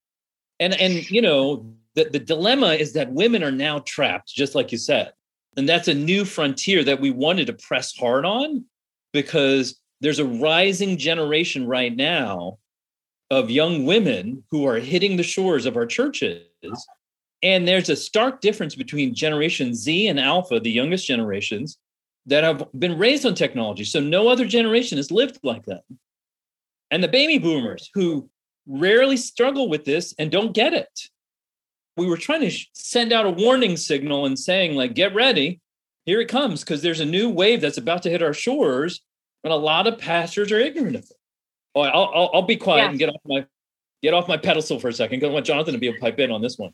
And, 0.59 0.79
and 0.79 1.09
you 1.09 1.21
know, 1.21 1.73
the, 1.95 2.05
the 2.05 2.19
dilemma 2.19 2.73
is 2.73 2.93
that 2.93 3.11
women 3.11 3.43
are 3.43 3.51
now 3.51 3.79
trapped, 3.79 4.29
just 4.29 4.55
like 4.55 4.71
you 4.71 4.77
said. 4.77 5.11
And 5.57 5.67
that's 5.67 5.87
a 5.87 5.93
new 5.93 6.25
frontier 6.25 6.83
that 6.83 7.01
we 7.01 7.11
wanted 7.11 7.47
to 7.47 7.53
press 7.53 7.95
hard 7.95 8.25
on 8.25 8.65
because 9.11 9.79
there's 9.99 10.19
a 10.19 10.25
rising 10.25 10.97
generation 10.97 11.67
right 11.67 11.95
now 11.95 12.57
of 13.29 13.51
young 13.51 13.85
women 13.85 14.43
who 14.49 14.65
are 14.65 14.79
hitting 14.79 15.17
the 15.17 15.23
shores 15.23 15.65
of 15.65 15.77
our 15.77 15.85
churches. 15.85 16.43
And 17.43 17.67
there's 17.67 17.89
a 17.89 17.95
stark 17.95 18.41
difference 18.41 18.75
between 18.75 19.15
Generation 19.15 19.73
Z 19.73 20.07
and 20.07 20.19
Alpha, 20.19 20.59
the 20.59 20.71
youngest 20.71 21.07
generations, 21.07 21.77
that 22.27 22.43
have 22.43 22.67
been 22.77 22.97
raised 22.97 23.25
on 23.25 23.33
technology. 23.33 23.83
So 23.83 23.99
no 23.99 24.27
other 24.27 24.45
generation 24.45 24.97
has 24.97 25.11
lived 25.11 25.39
like 25.43 25.65
that. 25.65 25.83
And 26.91 27.03
the 27.03 27.07
baby 27.07 27.37
boomers 27.37 27.89
who 27.93 28.29
rarely 28.67 29.17
struggle 29.17 29.69
with 29.69 29.85
this 29.85 30.13
and 30.19 30.31
don't 30.31 30.53
get 30.53 30.73
it 30.73 31.09
we 31.97 32.07
were 32.07 32.17
trying 32.17 32.41
to 32.41 32.57
send 32.73 33.11
out 33.11 33.25
a 33.25 33.31
warning 33.31 33.77
signal 33.77 34.25
and 34.25 34.37
saying 34.37 34.75
like 34.75 34.93
get 34.93 35.13
ready. 35.13 35.59
Here 36.05 36.19
it 36.19 36.29
comes 36.29 36.61
because 36.61 36.81
there's 36.81 36.99
a 36.99 37.05
new 37.05 37.29
wave 37.29 37.61
that's 37.61 37.77
about 37.77 38.03
to 38.03 38.09
hit 38.09 38.23
our 38.23 38.33
shores 38.33 39.01
and 39.43 39.53
a 39.53 39.57
lot 39.57 39.87
of 39.87 39.97
pastors 39.97 40.51
are 40.51 40.59
ignorant 40.59 40.95
of 40.95 41.03
it. 41.03 41.17
Oh 41.75 41.81
i'll, 41.81 42.11
I'll, 42.13 42.29
I'll 42.33 42.41
be 42.41 42.57
quiet 42.57 42.83
yeah. 42.83 42.89
and 42.89 42.99
get 42.99 43.09
off 43.09 43.21
my 43.25 43.45
get 44.01 44.13
off 44.13 44.27
my 44.27 44.37
pedestal 44.37 44.79
for 44.79 44.89
a 44.89 44.93
second 44.93 45.19
because 45.19 45.29
i 45.29 45.33
want 45.33 45.45
jonathan 45.45 45.73
to 45.73 45.79
be 45.79 45.87
able 45.87 45.95
to 45.95 46.01
pipe 46.01 46.19
in 46.19 46.31
on 46.31 46.41
this 46.41 46.57
one. 46.57 46.71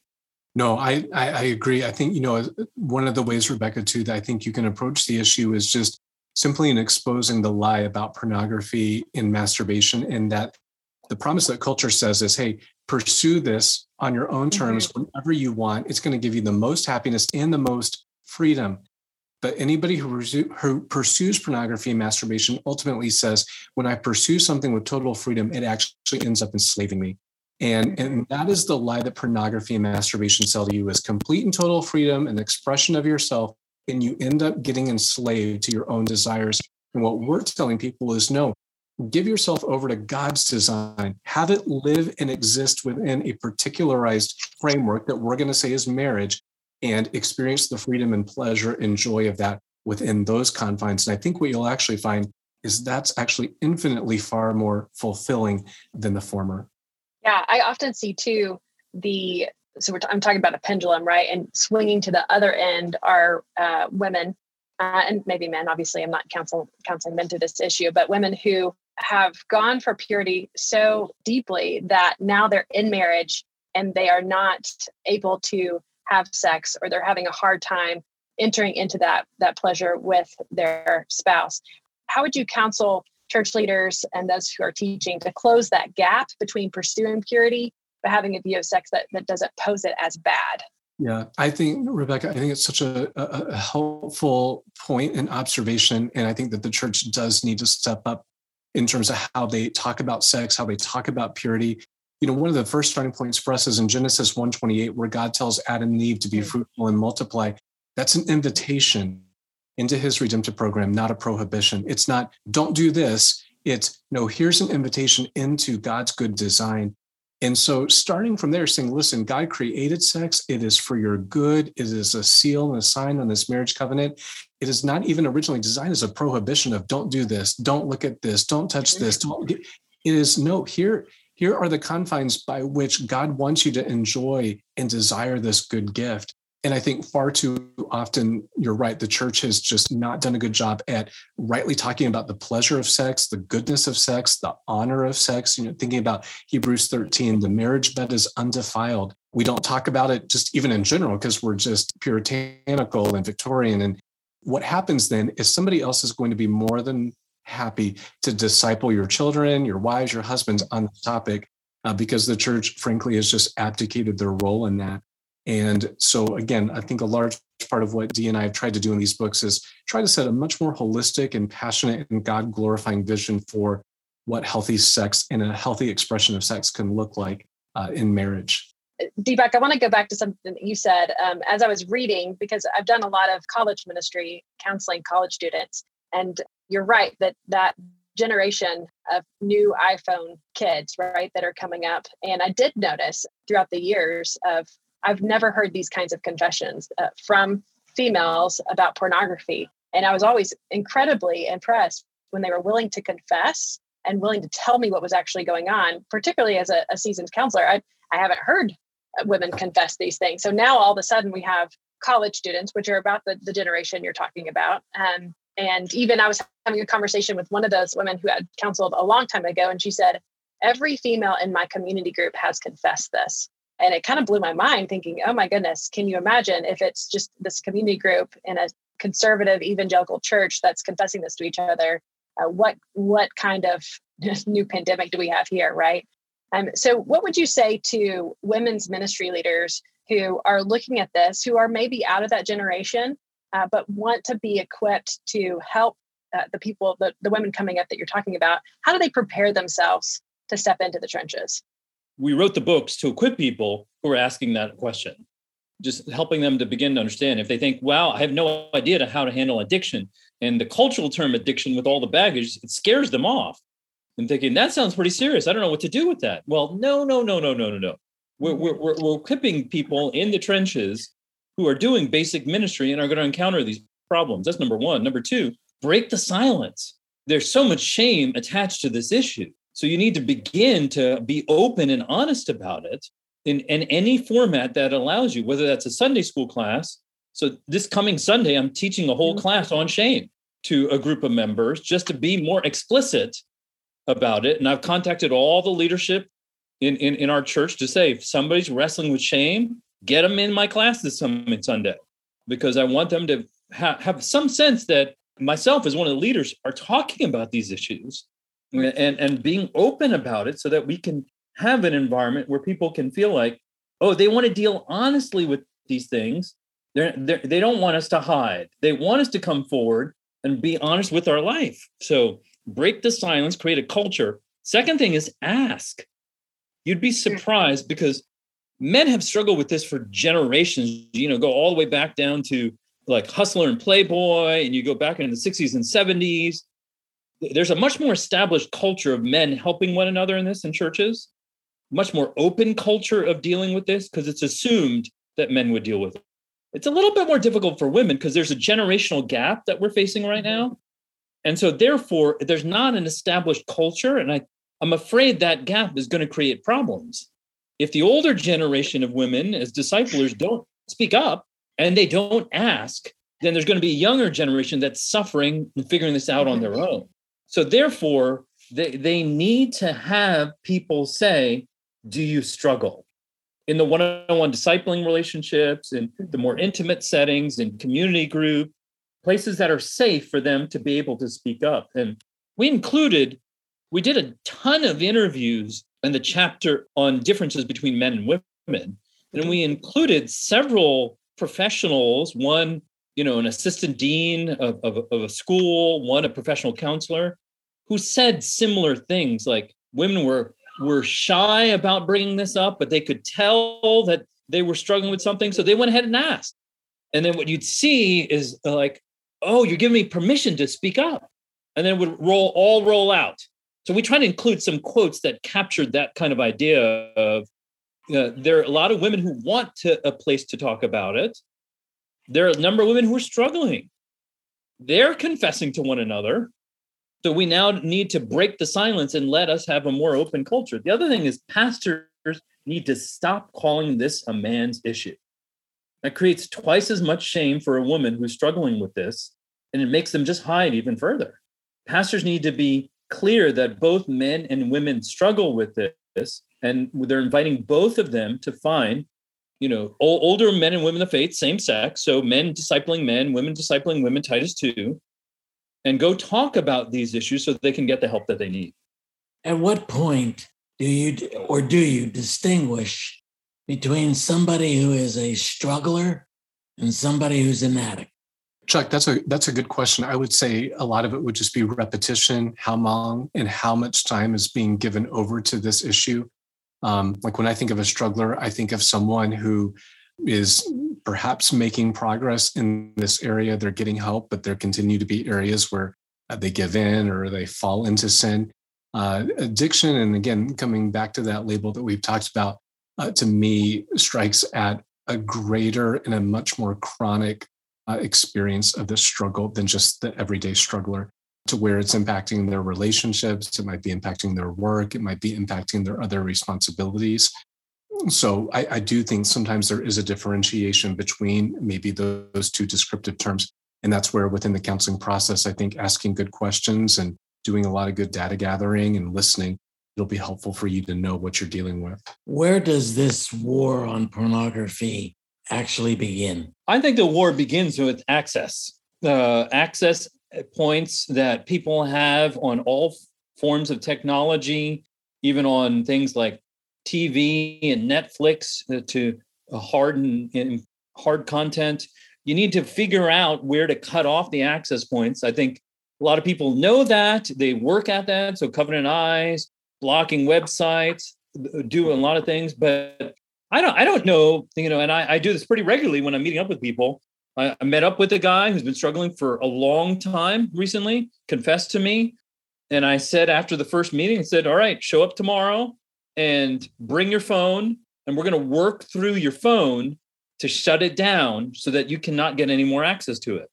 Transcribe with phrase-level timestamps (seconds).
[0.56, 1.84] No I, I i agree.
[1.84, 2.44] I think you know
[2.76, 5.72] one of the ways rebecca too that i think you can approach the issue is
[5.72, 6.02] just
[6.36, 10.56] simply in exposing the lie about pornography and masturbation and that
[11.10, 15.04] the promise that culture says is hey pursue this on your own terms mm-hmm.
[15.04, 15.88] whenever you want.
[15.88, 18.80] It's going to give you the most happiness and the most freedom.
[19.42, 23.46] But anybody who, who pursues pornography and masturbation ultimately says,
[23.76, 27.18] when I pursue something with total freedom, it actually ends up enslaving me.
[27.60, 31.44] And, and that is the lie that pornography and masturbation sell to you is complete
[31.44, 33.56] and total freedom and expression of yourself.
[33.88, 36.60] And you end up getting enslaved to your own desires.
[36.94, 38.54] And what we're telling people is no,
[39.10, 41.16] give yourself over to God's design.
[41.24, 45.88] Have it live and exist within a particularized framework that we're going to say is
[45.88, 46.42] marriage
[46.82, 51.08] and experience the freedom and pleasure and joy of that within those confines.
[51.08, 52.32] And I think what you'll actually find
[52.64, 56.68] is that's actually infinitely far more fulfilling than the former.
[57.24, 58.60] Yeah, I often see too
[58.94, 61.28] the so t- I'm talking about a pendulum, right?
[61.32, 64.36] And swinging to the other end are uh, women
[64.80, 65.68] uh, and maybe men.
[65.68, 69.96] Obviously, I'm not counsel, counseling men to this issue, but women who have gone for
[69.96, 73.44] purity so deeply that now they're in marriage
[73.76, 74.68] and they are not
[75.06, 78.02] able to have sex or they're having a hard time
[78.40, 81.62] entering into that that pleasure with their spouse
[82.08, 86.28] how would you counsel church leaders and those who are teaching to close that gap
[86.40, 90.18] between pursuing purity but having a view of sex that, that doesn't pose it as
[90.18, 90.64] bad.
[91.00, 96.10] Yeah, I think, Rebecca, I think it's such a, a, helpful point and observation.
[96.16, 98.26] And I think that the church does need to step up
[98.78, 101.82] in terms of how they talk about sex, how they talk about purity.
[102.22, 105.08] You know, one of the first starting points for us is in Genesis 128, where
[105.08, 106.46] God tells Adam and Eve to be mm.
[106.46, 107.54] fruitful and multiply.
[107.96, 109.24] That's an invitation
[109.80, 111.86] into his redemptive program, not a prohibition.
[111.88, 113.44] It's not, don't do this.
[113.66, 116.96] It's, no, here's an invitation into God's good design
[117.42, 120.44] and so, starting from there, saying, listen, God created sex.
[120.50, 121.68] It is for your good.
[121.76, 124.20] It is a seal and a sign on this marriage covenant.
[124.60, 128.04] It is not even originally designed as a prohibition of don't do this, don't look
[128.04, 129.20] at this, don't touch this.
[129.20, 129.30] Mm-hmm.
[129.30, 129.52] Don't.
[129.52, 134.58] It is no, here, here are the confines by which God wants you to enjoy
[134.76, 136.34] and desire this good gift.
[136.68, 140.38] And I think far too often, you're right, the church has just not done a
[140.38, 144.54] good job at rightly talking about the pleasure of sex, the goodness of sex, the
[144.68, 145.58] honor of sex.
[145.58, 149.14] You know, thinking about Hebrews 13, the marriage bed is undefiled.
[149.32, 153.80] We don't talk about it just even in general because we're just puritanical and Victorian.
[153.80, 153.98] And
[154.44, 157.14] what happens then is somebody else is going to be more than
[157.46, 161.48] happy to disciple your children, your wives, your husbands on the topic
[161.86, 165.02] uh, because the church, frankly, has just abdicated their role in that.
[165.48, 167.38] And so, again, I think a large
[167.70, 170.02] part of what Dee and I have tried to do in these books is try
[170.02, 173.82] to set a much more holistic and passionate and God glorifying vision for
[174.26, 178.74] what healthy sex and a healthy expression of sex can look like uh, in marriage.
[179.22, 181.88] Deepak, I want to go back to something that you said um, as I was
[181.88, 185.86] reading, because I've done a lot of college ministry counseling college students.
[186.14, 187.76] And you're right that that
[188.18, 192.08] generation of new iPhone kids, right, that are coming up.
[192.24, 194.68] And I did notice throughout the years of
[195.08, 197.64] I've never heard these kinds of confessions uh, from
[197.96, 199.70] females about pornography.
[199.94, 204.50] And I was always incredibly impressed when they were willing to confess and willing to
[204.50, 207.66] tell me what was actually going on, particularly as a, a seasoned counselor.
[207.66, 208.76] I, I haven't heard
[209.24, 210.44] women confess these things.
[210.44, 211.72] So now all of a sudden we have
[212.04, 214.84] college students, which are about the, the generation you're talking about.
[214.94, 218.46] Um, and even I was having a conversation with one of those women who had
[218.62, 220.22] counseled a long time ago, and she said,
[220.62, 223.50] Every female in my community group has confessed this.
[223.80, 226.82] And it kind of blew my mind thinking, oh my goodness, can you imagine if
[226.82, 228.68] it's just this community group in a
[229.00, 232.02] conservative evangelical church that's confessing this to each other?
[232.40, 233.84] Uh, what what kind of
[234.48, 236.08] new pandemic do we have here, right?
[236.54, 241.44] Um, so, what would you say to women's ministry leaders who are looking at this,
[241.44, 243.18] who are maybe out of that generation,
[243.54, 245.98] uh, but want to be equipped to help
[246.36, 248.60] uh, the people, the, the women coming up that you're talking about?
[248.82, 251.62] How do they prepare themselves to step into the trenches?
[252.18, 255.16] We wrote the books to equip people who are asking that question,
[255.82, 257.40] just helping them to begin to understand.
[257.40, 260.10] If they think, wow, I have no idea to how to handle addiction,
[260.42, 263.60] and the cultural term addiction with all the baggage, it scares them off.
[264.18, 265.48] And thinking, that sounds pretty serious.
[265.48, 266.44] I don't know what to do with that.
[266.48, 267.96] Well, no, no, no, no, no, no, no.
[268.40, 271.12] We're, we're, we're, we're equipping people in the trenches
[271.56, 274.46] who are doing basic ministry and are going to encounter these problems.
[274.46, 275.04] That's number one.
[275.04, 276.96] Number two, break the silence.
[277.28, 279.52] There's so much shame attached to this issue.
[279.78, 283.06] So you need to begin to be open and honest about it
[283.46, 286.98] in, in any format that allows you, whether that's a Sunday school class.
[287.34, 289.42] So this coming Sunday, I'm teaching a whole mm-hmm.
[289.44, 290.32] class on shame
[290.64, 293.38] to a group of members just to be more explicit
[294.08, 294.58] about it.
[294.58, 296.28] And I've contacted all the leadership
[296.82, 300.52] in, in, in our church to say if somebody's wrestling with shame, get them in
[300.52, 301.98] my class this coming Sunday
[302.48, 306.20] because I want them to ha- have some sense that myself as one of the
[306.20, 308.26] leaders are talking about these issues
[308.74, 311.26] and and being open about it so that we can
[311.58, 313.60] have an environment where people can feel like
[314.02, 316.56] oh they want to deal honestly with these things.
[316.96, 318.70] They're, they're, they don't want us to hide.
[318.82, 321.88] They want us to come forward and be honest with our life.
[322.02, 324.40] So break the silence create a culture.
[324.64, 326.04] Second thing is ask.
[326.86, 327.14] You'd be mm.
[327.14, 328.24] surprised because
[328.80, 331.08] men have struggled with this for generations.
[331.14, 332.72] You know go all the way back down to
[333.08, 336.64] like hustler and playboy and you go back into the 60s and 70s
[337.42, 341.30] there's a much more established culture of men helping one another in this in churches
[341.92, 346.00] much more open culture of dealing with this because it's assumed that men would deal
[346.00, 346.24] with it.
[346.74, 349.90] It's a little bit more difficult for women because there's a generational gap that we're
[349.90, 350.70] facing right mm-hmm.
[350.70, 350.80] now.
[351.46, 354.42] And so therefore there's not an established culture and i
[354.82, 357.30] i'm afraid that gap is going to create problems.
[357.80, 361.46] If the older generation of women as disciplers don't speak up
[361.78, 363.10] and they don't ask
[363.42, 366.60] then there's going to be a younger generation that's suffering and figuring this out on
[366.60, 366.74] mm-hmm.
[366.74, 367.08] their own
[367.48, 371.66] so therefore, they, they need to have people say,
[372.08, 373.06] do you struggle?
[373.68, 378.72] In the one-on-one discipling relationships, in the more intimate settings, in community group,
[379.24, 381.90] places that are safe for them to be able to speak up.
[381.96, 382.22] And
[382.56, 383.40] we included,
[383.92, 388.98] we did a ton of interviews in the chapter on differences between men and women.
[389.34, 392.82] And we included several professionals, one,
[393.18, 397.38] you know, an assistant dean of, of, of a school, one a professional counselor,
[397.88, 403.02] who said similar things like women were were shy about bringing this up, but they
[403.02, 405.52] could tell that they were struggling with something.
[405.52, 406.56] So they went ahead and asked.
[407.16, 409.02] And then what you'd see is like,
[409.42, 411.28] oh, you're giving me permission to speak up.
[411.76, 413.40] And then it would roll all roll out.
[413.88, 416.82] So we try to include some quotes that captured that kind of idea
[417.16, 417.48] of
[418.14, 421.16] uh, there are a lot of women who want to, a place to talk about
[421.16, 421.36] it.
[422.28, 423.90] There are a number of women who are struggling.
[424.80, 426.52] They're confessing to one another.
[427.26, 430.46] So we now need to break the silence and let us have a more open
[430.46, 430.80] culture.
[430.80, 432.06] The other thing is pastors
[432.66, 435.16] need to stop calling this a man's issue.
[436.04, 439.36] That creates twice as much shame for a woman who's struggling with this,
[439.74, 441.40] and it makes them just hide even further.
[441.88, 447.20] Pastors need to be clear that both men and women struggle with this, and they're
[447.20, 449.06] inviting both of them to find,
[449.60, 453.54] you know, older men and women of faith, same sex, so men discipling men, women
[453.54, 455.00] discipling women, Titus 2,
[455.86, 458.74] and go talk about these issues so they can get the help that they need.
[459.44, 463.22] At what point do you or do you distinguish
[463.68, 466.28] between somebody who is a struggler
[466.78, 468.12] and somebody who's an addict?
[468.68, 470.04] Chuck, that's a that's a good question.
[470.04, 473.76] I would say a lot of it would just be repetition, how long and how
[473.76, 476.28] much time is being given over to this issue.
[476.84, 479.76] Um, like when I think of a struggler, I think of someone who
[480.26, 480.70] is
[481.04, 483.58] perhaps making progress in this area.
[483.58, 485.96] They're getting help, but there continue to be areas where
[486.30, 488.52] uh, they give in or they fall into sin.
[488.94, 492.58] Uh, addiction, and again, coming back to that label that we've talked about,
[492.98, 497.48] uh, to me strikes at a greater and a much more chronic
[497.88, 501.12] uh, experience of the struggle than just the everyday struggler
[501.48, 505.38] to where it's impacting their relationships it might be impacting their work it might be
[505.38, 507.32] impacting their other responsibilities.
[508.10, 513.18] So I, I, do think sometimes there is a differentiation between maybe those two descriptive
[513.18, 517.66] terms and that's where within the counseling process i think asking good questions and doing
[517.66, 519.58] a lot of good data gathering and listening
[519.98, 522.02] it'll be helpful for you to know what you're dealing with.
[522.26, 525.16] Where does this war on pornography
[525.50, 526.54] actually begin?
[526.68, 528.74] I think the war begins with access.
[529.04, 530.08] Uh, access
[530.56, 532.96] points that people have on all
[533.38, 534.84] forms of technology
[535.24, 536.42] even on things like
[536.86, 539.18] TV and Netflix uh, to
[539.52, 541.88] harden hard content.
[542.26, 545.24] You need to figure out where to cut off the access points.
[545.24, 545.62] I think
[546.02, 548.38] a lot of people know that they work at that.
[548.38, 549.48] So Covenant Eyes,
[549.82, 551.14] blocking websites,
[551.68, 553.14] doing a lot of things, but
[553.52, 556.14] I don't I don't know, you know, and I, I do this pretty regularly when
[556.14, 557.02] I'm meeting up with people.
[557.38, 561.10] I, I met up with a guy who's been struggling for a long time recently,
[561.28, 562.16] confessed to me.
[562.70, 565.76] And I said after the first meeting, I said, All right, show up tomorrow
[566.18, 569.98] and bring your phone and we're going to work through your phone
[570.40, 573.50] to shut it down so that you cannot get any more access to it.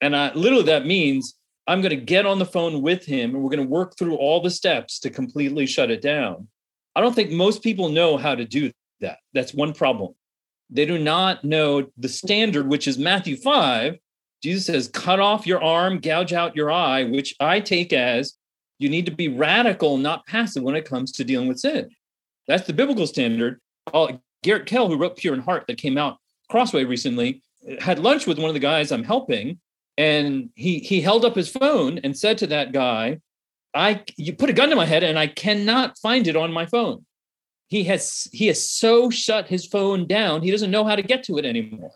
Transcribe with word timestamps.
And 0.00 0.16
I, 0.16 0.32
literally, 0.34 0.64
that 0.64 0.86
means 0.86 1.34
I'm 1.66 1.80
going 1.80 1.90
to 1.90 2.04
get 2.04 2.26
on 2.26 2.38
the 2.38 2.44
phone 2.44 2.82
with 2.82 3.04
him 3.04 3.34
and 3.34 3.42
we're 3.42 3.50
going 3.50 3.62
to 3.62 3.68
work 3.68 3.96
through 3.96 4.16
all 4.16 4.40
the 4.40 4.50
steps 4.50 4.98
to 5.00 5.10
completely 5.10 5.66
shut 5.66 5.90
it 5.90 6.02
down. 6.02 6.48
I 6.94 7.00
don't 7.00 7.14
think 7.14 7.30
most 7.30 7.62
people 7.62 7.88
know 7.88 8.16
how 8.16 8.34
to 8.34 8.44
do 8.44 8.72
that. 9.00 9.18
That's 9.32 9.54
one 9.54 9.72
problem. 9.72 10.14
They 10.72 10.86
do 10.86 10.98
not 10.98 11.44
know 11.44 11.86
the 11.98 12.08
standard, 12.08 12.66
which 12.66 12.88
is 12.88 12.96
Matthew 12.96 13.36
5. 13.36 13.98
Jesus 14.42 14.66
says, 14.66 14.88
cut 14.88 15.20
off 15.20 15.46
your 15.46 15.62
arm, 15.62 16.00
gouge 16.00 16.32
out 16.32 16.56
your 16.56 16.72
eye, 16.72 17.04
which 17.04 17.36
I 17.38 17.60
take 17.60 17.92
as 17.92 18.34
you 18.78 18.88
need 18.88 19.06
to 19.06 19.12
be 19.12 19.28
radical, 19.28 19.98
not 19.98 20.26
passive 20.26 20.62
when 20.62 20.74
it 20.74 20.88
comes 20.88 21.12
to 21.12 21.24
dealing 21.24 21.46
with 21.46 21.60
sin. 21.60 21.90
That's 22.48 22.66
the 22.66 22.72
biblical 22.72 23.06
standard. 23.06 23.60
Uh, 23.92 24.14
Garrett 24.42 24.66
Kell, 24.66 24.88
who 24.88 24.96
wrote 24.96 25.16
Pure 25.16 25.34
in 25.34 25.40
Heart, 25.40 25.66
that 25.68 25.78
came 25.78 25.96
out 25.96 26.18
Crossway 26.50 26.84
recently, 26.84 27.42
had 27.78 27.98
lunch 28.00 28.26
with 28.26 28.38
one 28.38 28.48
of 28.48 28.54
the 28.54 28.60
guys 28.60 28.90
I'm 28.90 29.04
helping, 29.04 29.60
and 29.96 30.50
he 30.54 30.80
he 30.80 31.00
held 31.00 31.24
up 31.24 31.36
his 31.36 31.48
phone 31.48 31.98
and 31.98 32.16
said 32.16 32.38
to 32.38 32.46
that 32.48 32.72
guy, 32.72 33.20
"I 33.72 34.02
you 34.16 34.34
put 34.34 34.50
a 34.50 34.52
gun 34.52 34.70
to 34.70 34.76
my 34.76 34.86
head, 34.86 35.04
and 35.04 35.18
I 35.18 35.28
cannot 35.28 35.98
find 35.98 36.26
it 36.26 36.34
on 36.34 36.52
my 36.52 36.66
phone." 36.66 37.06
He 37.72 37.84
has 37.84 38.28
he 38.32 38.48
has 38.48 38.68
so 38.68 39.08
shut 39.08 39.48
his 39.48 39.64
phone 39.64 40.06
down, 40.06 40.42
he 40.42 40.50
doesn't 40.50 40.70
know 40.70 40.84
how 40.84 40.94
to 40.94 41.00
get 41.00 41.22
to 41.24 41.38
it 41.38 41.46
anymore. 41.46 41.92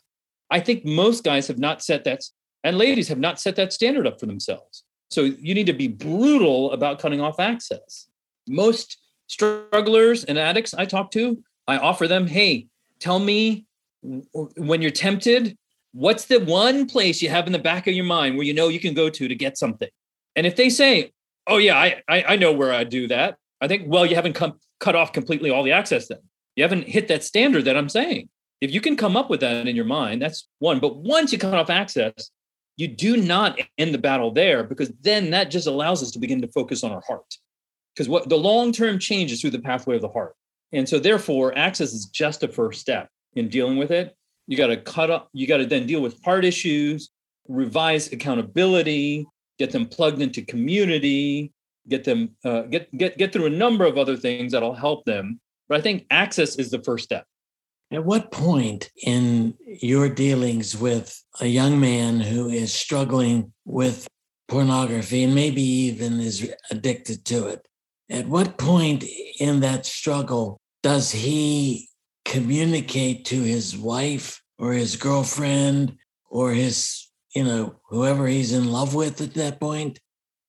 I 0.50 0.58
think 0.58 0.86
most 0.86 1.22
guys 1.22 1.48
have 1.48 1.58
not 1.58 1.82
set 1.82 2.04
that, 2.04 2.22
and 2.64 2.78
ladies 2.78 3.08
have 3.08 3.18
not 3.18 3.38
set 3.38 3.56
that 3.56 3.74
standard 3.74 4.06
up 4.06 4.18
for 4.18 4.24
themselves. 4.24 4.84
So 5.10 5.24
you 5.24 5.52
need 5.52 5.66
to 5.66 5.74
be 5.74 5.88
brutal 5.88 6.72
about 6.72 6.98
cutting 6.98 7.20
off 7.20 7.38
access. 7.38 8.08
Most 8.48 8.96
strugglers 9.26 10.24
and 10.24 10.38
addicts 10.38 10.72
I 10.72 10.86
talk 10.86 11.10
to, 11.10 11.44
I 11.68 11.76
offer 11.76 12.08
them, 12.08 12.26
hey, 12.26 12.68
tell 12.98 13.18
me 13.18 13.66
when 14.00 14.80
you're 14.80 14.90
tempted, 14.90 15.58
what's 15.92 16.24
the 16.24 16.40
one 16.40 16.86
place 16.86 17.20
you 17.20 17.28
have 17.28 17.46
in 17.46 17.52
the 17.52 17.58
back 17.58 17.86
of 17.86 17.92
your 17.92 18.06
mind 18.06 18.38
where 18.38 18.46
you 18.46 18.54
know 18.54 18.68
you 18.68 18.80
can 18.80 18.94
go 18.94 19.10
to 19.10 19.28
to 19.28 19.34
get 19.34 19.58
something? 19.58 19.90
And 20.36 20.46
if 20.46 20.56
they 20.56 20.70
say, 20.70 21.12
oh, 21.46 21.58
yeah, 21.58 21.76
I, 21.76 22.02
I, 22.08 22.24
I 22.28 22.36
know 22.36 22.52
where 22.54 22.72
I 22.72 22.84
do 22.84 23.08
that, 23.08 23.36
I 23.60 23.68
think, 23.68 23.84
well, 23.86 24.06
you 24.06 24.14
haven't 24.14 24.34
come, 24.34 24.58
cut 24.80 24.96
off 24.96 25.12
completely 25.12 25.50
all 25.50 25.62
the 25.62 25.72
access 25.72 26.08
then. 26.08 26.18
You 26.56 26.62
haven't 26.62 26.88
hit 26.88 27.08
that 27.08 27.24
standard 27.24 27.64
that 27.64 27.76
I'm 27.76 27.88
saying. 27.88 28.28
If 28.60 28.72
you 28.72 28.80
can 28.80 28.96
come 28.96 29.16
up 29.16 29.28
with 29.28 29.40
that 29.40 29.66
in 29.66 29.76
your 29.76 29.84
mind, 29.84 30.22
that's 30.22 30.48
one. 30.58 30.80
But 30.80 30.96
once 30.96 31.32
you 31.32 31.38
cut 31.38 31.54
off 31.54 31.70
access, 31.70 32.30
you 32.76 32.88
do 32.88 33.16
not 33.16 33.58
end 33.78 33.94
the 33.94 33.98
battle 33.98 34.30
there 34.30 34.64
because 34.64 34.92
then 35.00 35.30
that 35.30 35.50
just 35.50 35.66
allows 35.66 36.02
us 36.02 36.10
to 36.12 36.18
begin 36.18 36.40
to 36.42 36.48
focus 36.48 36.84
on 36.84 36.92
our 36.92 37.02
heart. 37.06 37.34
Because 37.94 38.08
what 38.08 38.28
the 38.28 38.36
long-term 38.36 38.98
change 38.98 39.32
is 39.32 39.40
through 39.40 39.50
the 39.50 39.58
pathway 39.58 39.96
of 39.96 40.02
the 40.02 40.08
heart. 40.08 40.34
And 40.72 40.88
so 40.88 40.98
therefore, 40.98 41.56
access 41.56 41.92
is 41.92 42.06
just 42.06 42.42
a 42.42 42.48
first 42.48 42.80
step 42.80 43.08
in 43.34 43.48
dealing 43.48 43.78
with 43.78 43.90
it. 43.90 44.14
You 44.46 44.56
got 44.56 44.68
to 44.68 44.76
cut 44.76 45.10
up, 45.10 45.28
you 45.32 45.46
got 45.46 45.58
to 45.58 45.66
then 45.66 45.86
deal 45.86 46.02
with 46.02 46.22
heart 46.22 46.44
issues, 46.44 47.10
revise 47.48 48.12
accountability, 48.12 49.26
get 49.58 49.70
them 49.70 49.86
plugged 49.86 50.20
into 50.20 50.42
community, 50.42 51.52
get 51.88 52.04
them 52.04 52.36
uh, 52.44 52.62
get 52.62 52.94
get 52.96 53.18
get 53.18 53.32
through 53.32 53.46
a 53.46 53.50
number 53.50 53.84
of 53.84 53.98
other 53.98 54.16
things 54.16 54.52
that'll 54.52 54.74
help 54.74 55.04
them. 55.04 55.40
But 55.68 55.78
I 55.78 55.82
think 55.82 56.06
access 56.10 56.56
is 56.56 56.70
the 56.70 56.82
first 56.82 57.04
step. 57.04 57.26
At 57.92 58.04
what 58.04 58.32
point 58.32 58.90
in 59.02 59.54
your 59.64 60.08
dealings 60.08 60.76
with 60.76 61.22
a 61.40 61.46
young 61.46 61.78
man 61.78 62.20
who 62.20 62.48
is 62.48 62.72
struggling 62.72 63.52
with 63.64 64.08
pornography 64.48 65.22
and 65.24 65.34
maybe 65.34 65.62
even 65.62 66.20
is 66.20 66.52
addicted 66.70 67.24
to 67.26 67.46
it. 67.48 67.66
At 68.08 68.26
what 68.26 68.58
point 68.58 69.04
in 69.40 69.60
that 69.60 69.86
struggle 69.86 70.58
does 70.82 71.10
he 71.10 71.88
communicate 72.24 73.24
to 73.26 73.42
his 73.42 73.76
wife 73.76 74.40
or 74.58 74.72
his 74.72 74.96
girlfriend 74.96 75.96
or 76.30 76.52
his, 76.52 77.08
you 77.34 77.44
know, 77.44 77.76
whoever 77.88 78.26
he's 78.26 78.52
in 78.52 78.70
love 78.70 78.94
with 78.94 79.20
at 79.20 79.34
that 79.34 79.60
point 79.60 79.98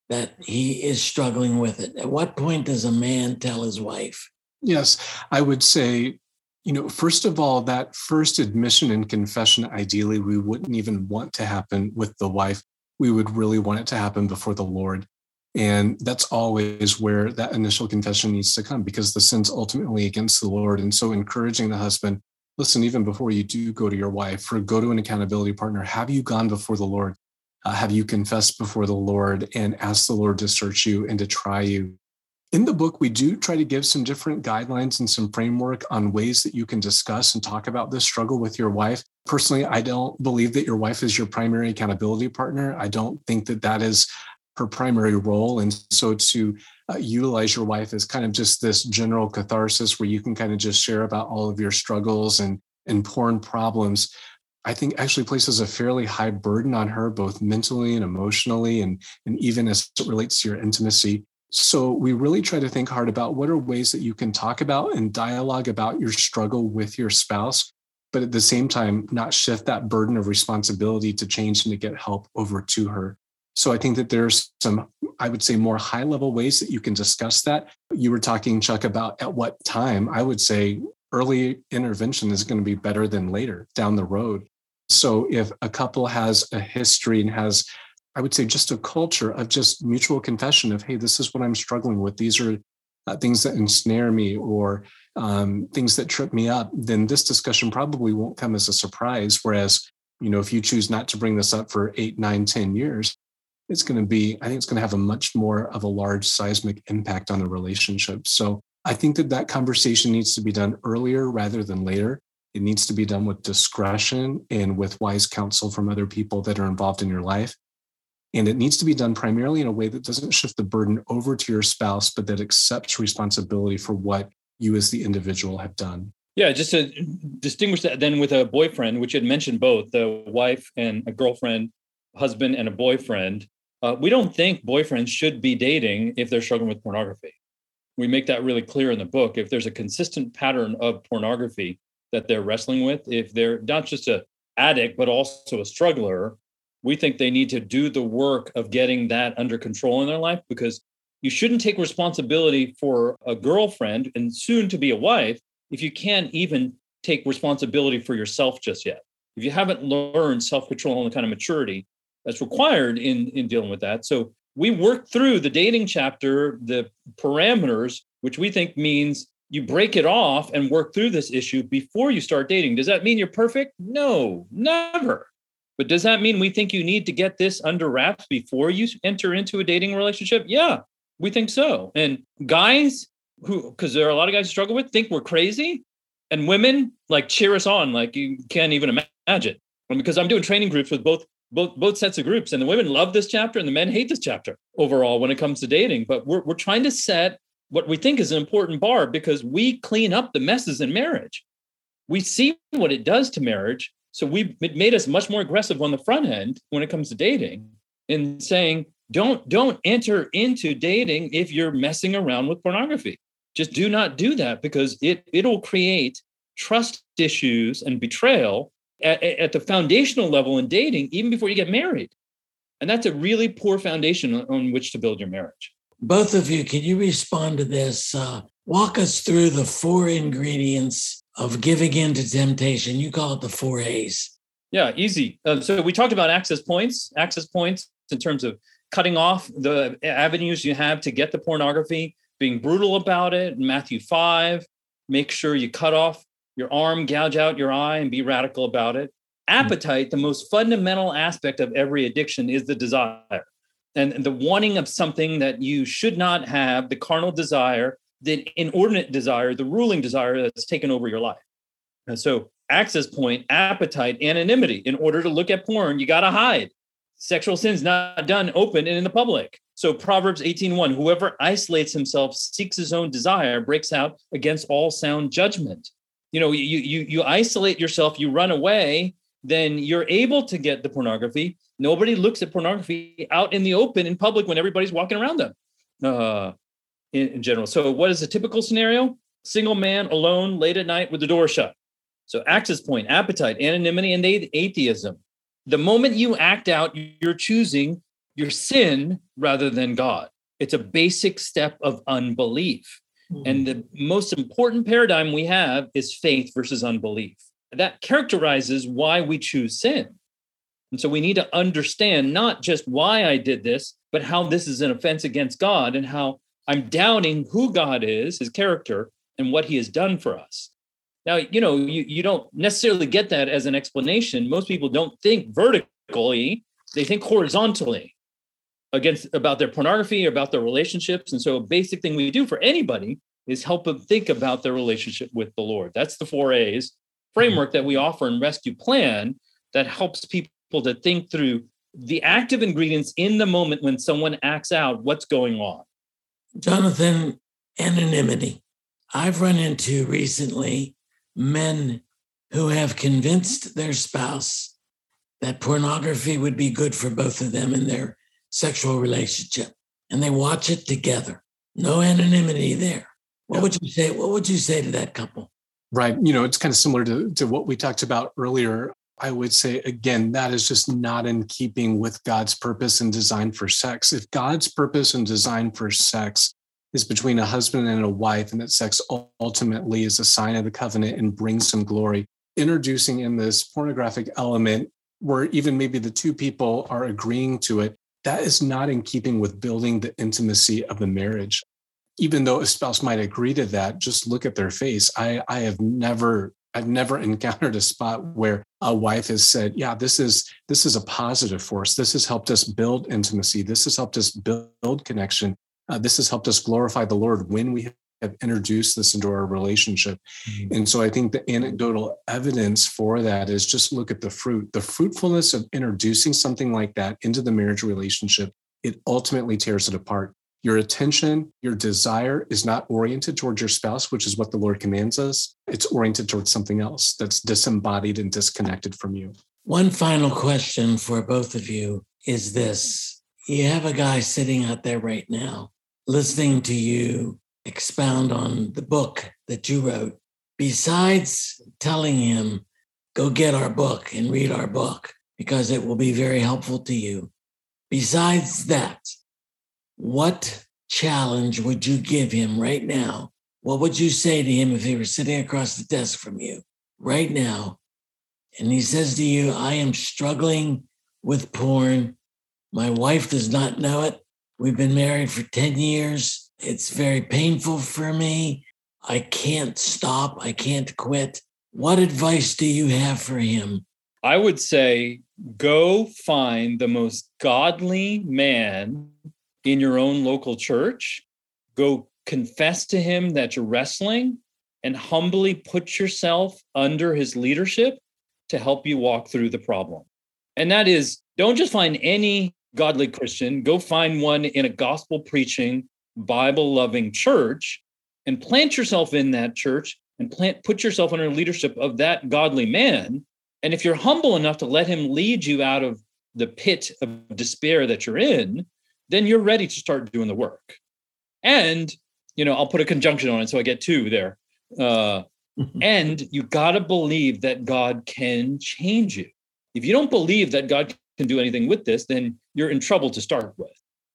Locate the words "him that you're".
483.02-483.66